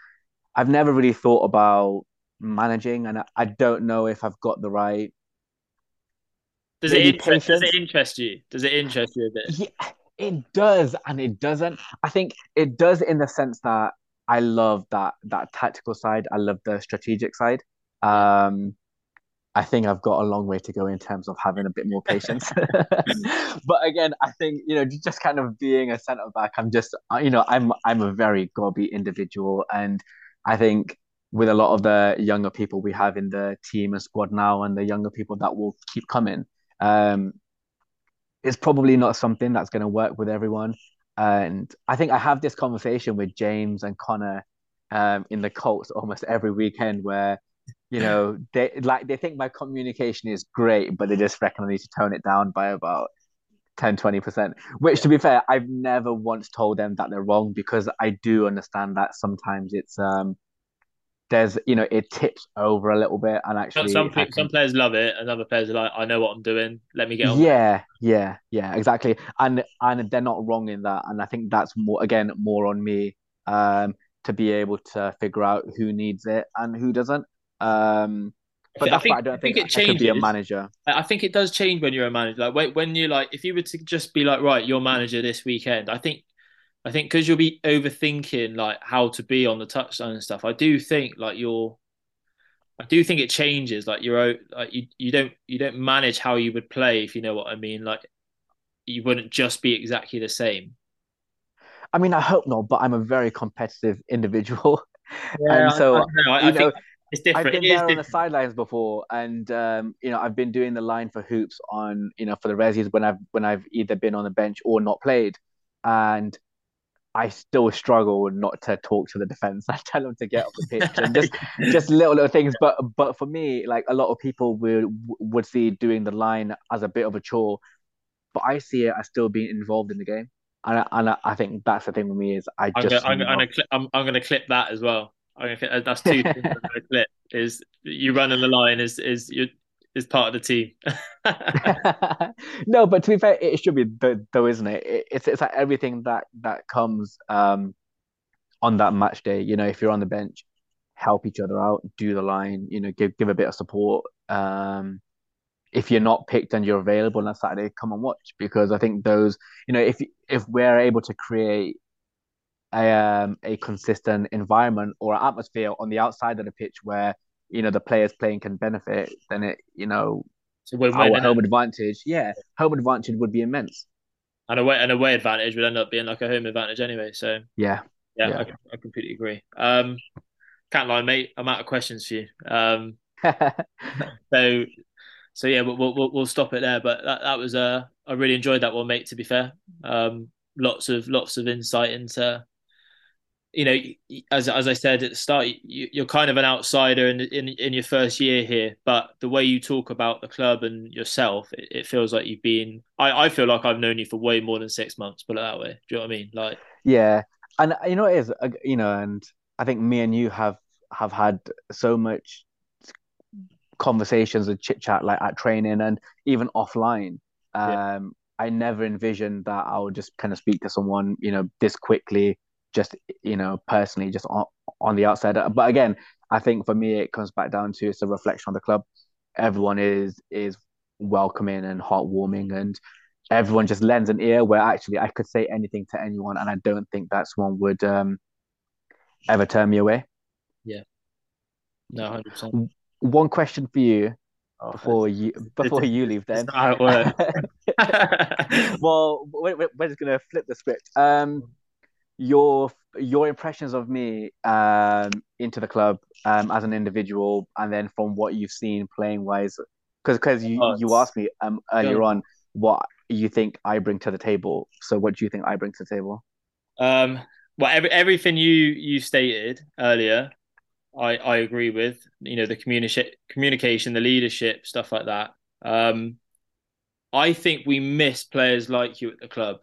[0.55, 2.03] I've never really thought about
[2.41, 5.12] managing, and I, I don't know if I've got the right
[6.80, 8.41] does it, interest, does it interest you?
[8.51, 9.59] Does it interest you a bit?
[9.59, 11.78] Yeah, it does, and it doesn't.
[12.03, 13.93] I think it does in the sense that
[14.26, 16.26] I love that that tactical side.
[16.32, 17.62] I love the strategic side.
[18.03, 18.74] Um,
[19.61, 21.86] I think I've got a long way to go in terms of having a bit
[21.86, 22.50] more patience.
[23.66, 26.96] but again, I think you know, just kind of being a centre back, I'm just
[27.20, 30.00] you know, I'm I'm a very gobby individual, and
[30.46, 30.96] I think
[31.30, 34.62] with a lot of the younger people we have in the team and squad now,
[34.62, 36.46] and the younger people that will keep coming,
[36.80, 37.34] um,
[38.42, 40.74] it's probably not something that's going to work with everyone.
[41.18, 44.46] And I think I have this conversation with James and Connor
[44.90, 47.42] um, in the Colts almost every weekend where,
[47.91, 51.68] you know, they like they think my communication is great, but they just reckon I
[51.68, 53.09] need to tone it down by about
[53.76, 57.88] 10 20% which to be fair i've never once told them that they're wrong because
[57.99, 60.36] i do understand that sometimes it's um
[61.30, 64.30] there's you know it tips over a little bit and actually some can...
[64.32, 66.80] some players love it and other players are like I know what I'm doing.
[66.95, 67.41] Let me get on.
[67.41, 69.16] Yeah yeah yeah exactly.
[69.38, 71.05] And and they're not wrong in that.
[71.07, 73.16] And I think that's more again more on me
[73.47, 77.24] um to be able to figure out who needs it and who doesn't
[77.61, 78.32] um
[78.78, 79.90] but I that's think, I don't think, I think it changes.
[79.90, 80.68] I could be a manager.
[80.86, 82.40] I think it does change when you're a manager.
[82.40, 85.20] Like when, when you're like, if you were to just be like, right, you're manager
[85.22, 85.90] this weekend.
[85.90, 86.22] I think
[86.84, 90.44] I think because you'll be overthinking like how to be on the touchline and stuff.
[90.44, 91.76] I do think like you're.
[92.80, 93.86] I do think it changes.
[93.86, 97.20] Like you're like you you don't you don't manage how you would play if you
[97.20, 97.84] know what I mean.
[97.84, 98.00] Like
[98.86, 100.76] you wouldn't just be exactly the same.
[101.92, 104.82] I mean, I hope not, but I'm a very competitive individual,
[105.38, 106.72] yeah, and so I, I, you know,
[107.12, 107.46] it's different.
[107.46, 110.80] I've been there on the sidelines before, and um, you know, I've been doing the
[110.80, 114.14] line for hoops on you know for the resis when I've when I've either been
[114.14, 115.36] on the bench or not played,
[115.84, 116.36] and
[117.14, 119.66] I still struggle not to talk to the defense.
[119.68, 121.32] I tell them to get off the pitch and just
[121.72, 122.54] just little little things.
[122.61, 124.84] But but for me, like a lot of people would
[125.18, 127.58] would see doing the line as a bit of a chore,
[128.34, 130.30] but I see it as still being involved in the game.
[130.64, 133.24] And I, and I think that's the thing with me is I I'm just gonna,
[133.24, 135.14] I'm, gonna clip, I'm, I'm gonna clip that as well.
[135.41, 136.47] I'm that's two things
[136.91, 139.49] clip is you running the line is is you
[139.95, 140.70] is part of the team.
[142.66, 143.84] no, but to be fair, it should be
[144.32, 144.82] though, isn't it?
[145.11, 147.74] It's it's like everything that that comes um
[148.62, 149.41] on that match day.
[149.41, 150.45] You know, if you're on the bench,
[150.95, 152.68] help each other out, do the line.
[152.70, 154.05] You know, give give a bit of support.
[154.28, 155.01] Um,
[155.72, 158.78] if you're not picked and you're available on a Saturday, come and watch because I
[158.78, 161.76] think those, you know, if if we're able to create
[162.73, 167.14] a um, a consistent environment or atmosphere on the outside of the pitch where
[167.49, 170.25] you know the players playing can benefit, then it you know
[170.64, 173.87] so our home advantage, yeah, home advantage would be immense.
[174.49, 177.11] And away and away advantage would end up being like a home advantage anyway.
[177.12, 177.81] So yeah,
[178.16, 178.39] yeah, yeah.
[178.39, 179.43] I, I, completely agree.
[179.57, 179.97] Um,
[180.71, 181.31] can't lie, mate.
[181.37, 182.27] I'm out of questions for you.
[182.47, 182.99] Um,
[184.33, 184.64] so
[185.35, 186.81] so yeah, we'll, we'll we'll stop it there.
[186.81, 189.07] But that that was uh, I really enjoyed that one, mate.
[189.07, 189.53] To be fair,
[189.83, 192.45] um, lots of lots of insight into
[193.53, 193.76] you know,
[194.30, 197.48] as as I said at the start, you, are kind of an outsider in, in
[197.48, 198.76] in your first year here.
[198.84, 202.42] But the way you talk about the club and yourself, it, it, feels like you've
[202.42, 202.82] been.
[202.98, 205.24] I, I feel like I've known you for way more than six months.
[205.24, 205.78] Put it that way.
[205.88, 206.30] Do you know what I mean?
[206.32, 207.22] Like, yeah,
[207.59, 208.30] and you know it is.
[208.30, 209.22] Uh, you know, and
[209.59, 210.57] I think me and you have
[210.92, 211.40] have had
[211.72, 212.44] so much
[213.78, 217.18] conversations and chit chat like at training and even offline.
[217.55, 217.98] Um, yeah.
[218.38, 221.76] I never envisioned that I would just kind of speak to someone, you know, this
[221.76, 222.38] quickly
[222.75, 224.45] just you know personally just on,
[224.81, 225.37] on the outside.
[225.55, 225.97] But again
[226.33, 228.83] i think for me it comes back down to it's a reflection on the club.
[229.37, 230.57] Everyone is is
[230.99, 232.79] welcoming and heartwarming and
[233.31, 236.57] everyone just lends an ear where actually i could say anything to anyone and i
[236.62, 238.18] don't think that someone would um
[239.29, 240.05] ever turn me away.
[240.64, 240.83] Yeah.
[241.91, 242.68] No 100%
[243.01, 244.14] one question for you
[244.61, 246.47] oh, before you before you leave then.
[248.81, 250.91] well we're, we're just gonna flip the script.
[250.97, 251.45] Um
[252.21, 257.89] your your impressions of me um, into the club um, as an individual, and then
[257.97, 259.57] from what you've seen playing wise,
[260.05, 263.99] because because you oh, you asked me um, earlier on what you think I bring
[264.01, 264.68] to the table.
[264.83, 266.23] So what do you think I bring to the table?
[266.79, 267.21] Um,
[267.57, 270.31] well, every, everything you you stated earlier,
[270.99, 272.07] I I agree with.
[272.21, 275.31] You know, the communication, communication, the leadership, stuff like that.
[275.64, 276.16] Um,
[277.14, 279.57] I think we miss players like you at the club.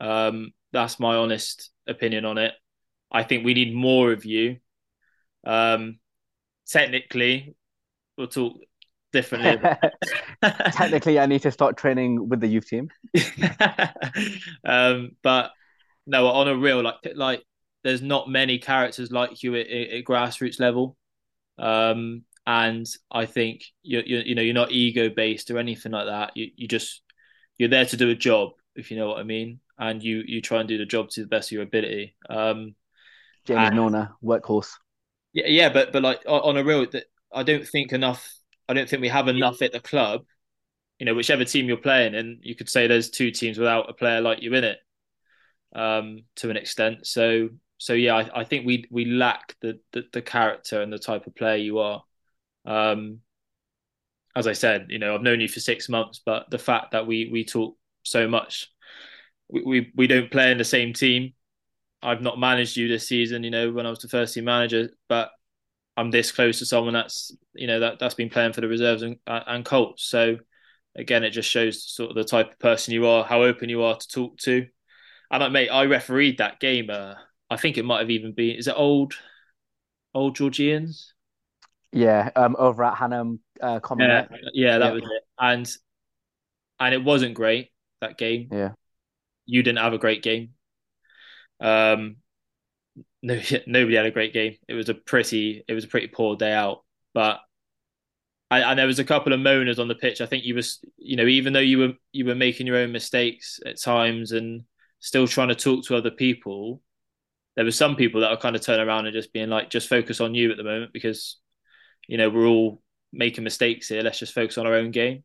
[0.00, 2.54] Um, that's my honest opinion on it.
[3.10, 4.58] I think we need more of you.
[5.44, 5.98] Um,
[6.66, 7.56] technically,
[8.16, 8.56] we'll talk
[9.12, 9.58] differently.
[10.42, 12.90] technically, I need to start training with the youth team.
[14.64, 15.52] um, but
[16.06, 17.42] no, on a real like like,
[17.82, 20.96] there's not many characters like you at, at grassroots level.
[21.58, 26.06] Um, and I think you you you know you're not ego based or anything like
[26.06, 26.36] that.
[26.36, 27.02] You you just
[27.56, 30.40] you're there to do a job, if you know what I mean and you you
[30.40, 32.14] try and do the job to the best of your ability.
[32.28, 32.74] Um,
[33.46, 34.72] James Milner, workhorse.
[35.32, 36.86] Yeah, yeah, but but like on a real,
[37.32, 38.34] I don't think enough.
[38.68, 40.22] I don't think we have enough at the club.
[40.98, 43.94] You know, whichever team you're playing, and you could say there's two teams without a
[43.94, 44.78] player like you in it,
[45.74, 47.06] um, to an extent.
[47.06, 50.98] So so yeah, I, I think we we lack the, the, the character and the
[50.98, 52.02] type of player you are.
[52.64, 53.20] Um,
[54.34, 57.06] as I said, you know, I've known you for six months, but the fact that
[57.06, 58.70] we we talk so much
[59.48, 61.32] we, we, we don't play in the same team.
[62.02, 64.90] I've not managed you this season, you know, when I was the first team manager,
[65.08, 65.30] but
[65.96, 69.02] I'm this close to someone that's, you know, that, that's been playing for the reserves
[69.02, 70.04] and, and Colts.
[70.04, 70.36] So
[70.96, 73.82] again, it just shows sort of the type of person you are, how open you
[73.82, 74.66] are to talk to.
[75.30, 76.88] And like, mate, I refereed that game.
[76.88, 77.14] Uh,
[77.50, 79.14] I think it might have even been, is it old,
[80.14, 81.14] old Georgians?
[81.92, 84.92] Yeah, um, over at Hanham uh, Yeah, yeah, that yeah.
[84.92, 85.22] was it.
[85.38, 85.76] And
[86.78, 87.70] and it wasn't great
[88.00, 88.48] that game.
[88.52, 88.72] Yeah,
[89.48, 90.50] you didn't have a great game.
[91.58, 92.16] Um,
[93.22, 94.56] no, nobody had a great game.
[94.68, 96.84] It was a pretty, it was a pretty poor day out.
[97.14, 97.40] But
[98.50, 100.20] I, and there was a couple of moaners on the pitch.
[100.20, 102.92] I think you was, you know, even though you were you were making your own
[102.92, 104.62] mistakes at times and
[105.00, 106.82] still trying to talk to other people,
[107.56, 109.88] there were some people that are kind of turning around and just being like, just
[109.88, 111.38] focus on you at the moment because,
[112.06, 112.82] you know, we're all
[113.12, 114.02] making mistakes here.
[114.02, 115.24] Let's just focus on our own game.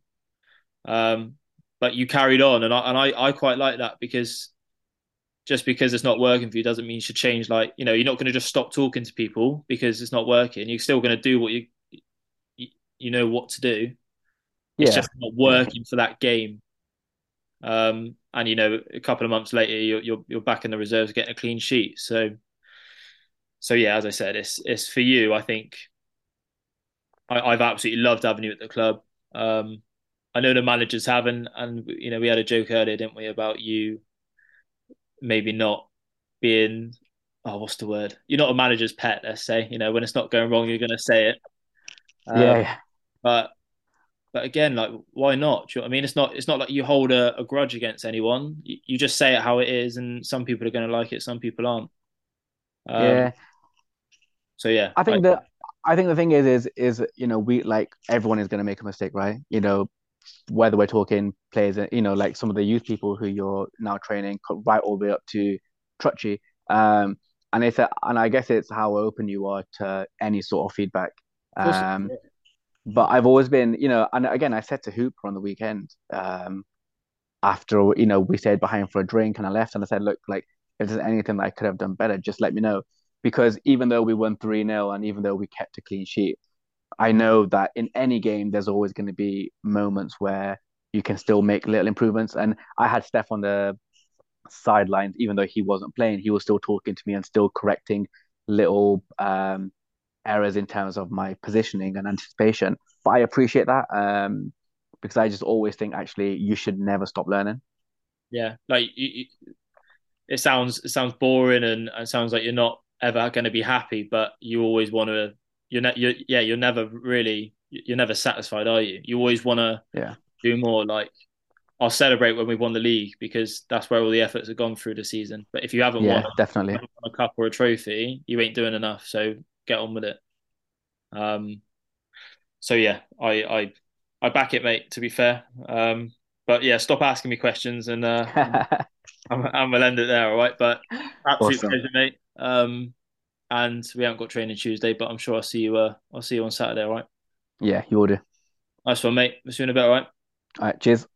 [0.86, 1.36] Um,
[1.84, 4.48] but you carried on, and I and I, I quite like that because
[5.46, 7.50] just because it's not working for you doesn't mean you should change.
[7.50, 10.26] Like you know, you're not going to just stop talking to people because it's not
[10.26, 10.70] working.
[10.70, 11.68] You're still going to do what you,
[12.56, 12.68] you
[13.00, 13.92] you know what to do.
[14.78, 16.62] It's just not working for that game.
[17.62, 20.78] Um, and you know, a couple of months later, you're, you're you're back in the
[20.78, 22.00] reserves getting a clean sheet.
[22.00, 22.30] So,
[23.60, 25.34] so yeah, as I said, it's it's for you.
[25.34, 25.76] I think
[27.28, 29.02] I, have absolutely loved having you at the club.
[29.36, 29.82] Um,
[30.36, 33.28] I know the managers haven't, and you know, we had a joke earlier, didn't we,
[33.28, 34.00] about you
[35.22, 35.88] maybe not
[36.42, 36.94] being
[37.46, 38.16] oh, what's the word?
[38.28, 39.68] You're not a manager's pet, let's say.
[39.70, 41.42] You know, when it's not going wrong, you're going to say it.
[42.28, 42.76] Um, yeah.
[43.22, 43.52] But
[44.32, 45.68] but again, like, why not?
[45.68, 46.04] Do you know what I mean?
[46.04, 46.36] It's not.
[46.36, 48.58] It's not like you hold a, a grudge against anyone.
[48.64, 51.14] You, you, just say it how it is, and some people are going to like
[51.14, 51.90] it, some people aren't.
[52.90, 53.32] Um, yeah.
[54.58, 55.44] So yeah, I think that
[55.86, 58.64] I think the thing is, is, is you know, we like everyone is going to
[58.64, 59.38] make a mistake, right?
[59.50, 59.90] You know,
[60.50, 63.98] whether we're talking players, you know, like some of the youth people who you're now
[63.98, 65.58] training, right all the way up to
[66.00, 66.40] Truchy.
[66.70, 67.18] Um,
[67.52, 70.76] and it's a, and I guess it's how open you are to any sort of
[70.76, 71.12] feedback.
[71.56, 72.10] Um,
[72.86, 75.94] but I've always been, you know, and again, I said to Hooper on the weekend,
[76.12, 76.64] um,
[77.44, 80.02] after you know we stayed behind for a drink and I left, and I said,
[80.02, 80.46] look, like
[80.80, 82.84] if there's anything that I could have done better, just let me know.
[83.22, 86.40] Because even though we won three 0 and even though we kept a clean sheet,
[87.00, 90.60] I know that in any game there's always going to be moments where
[90.92, 92.36] you can still make little improvements.
[92.36, 93.78] And I had Steph on the
[94.50, 98.08] sidelines, even though he wasn't playing, he was still talking to me and still correcting
[98.48, 99.72] little um,
[100.26, 102.78] errors in terms of my positioning and anticipation.
[103.04, 104.54] But I appreciate that um,
[105.02, 107.62] because I just always think actually you should never stop learning.
[108.32, 113.46] Yeah, like it sounds it sounds boring and it sounds like you're not ever going
[113.46, 115.34] to be happy, but you always want to.
[115.74, 119.02] You're, ne- you're yeah, you're never really you're never satisfied, are you?
[119.04, 120.86] You always want to yeah do more.
[120.86, 121.12] Like
[121.80, 124.76] I'll celebrate when we won the league because that's where all the efforts have gone
[124.76, 125.46] through the season.
[125.54, 128.74] But if you haven't yeah, won definitely a cup or a trophy, you ain't doing
[128.76, 129.06] enough.
[129.08, 129.36] So
[129.68, 130.18] get on with it.
[131.12, 131.62] Um,
[132.60, 133.74] so yeah, I I
[134.22, 134.92] I back it, mate.
[134.92, 136.14] To be fair, um,
[136.48, 138.28] but yeah, stop asking me questions and uh,
[139.30, 140.30] I'm, I'm gonna end it there.
[140.32, 140.82] All right, but
[141.28, 141.70] absolute awesome.
[141.70, 142.18] pleasure, mate.
[142.38, 142.94] Um,
[143.54, 145.78] and we haven't got training Tuesday, but I'm sure I'll see you.
[145.78, 146.84] Uh, I'll see you on Saturday.
[146.84, 147.06] All right.
[147.60, 148.18] Yeah, you will do.
[148.84, 149.36] Nice one, mate.
[149.46, 149.84] We'll see you in a bit.
[149.84, 150.08] All right.
[150.60, 150.80] All right.
[150.80, 151.08] Cheers.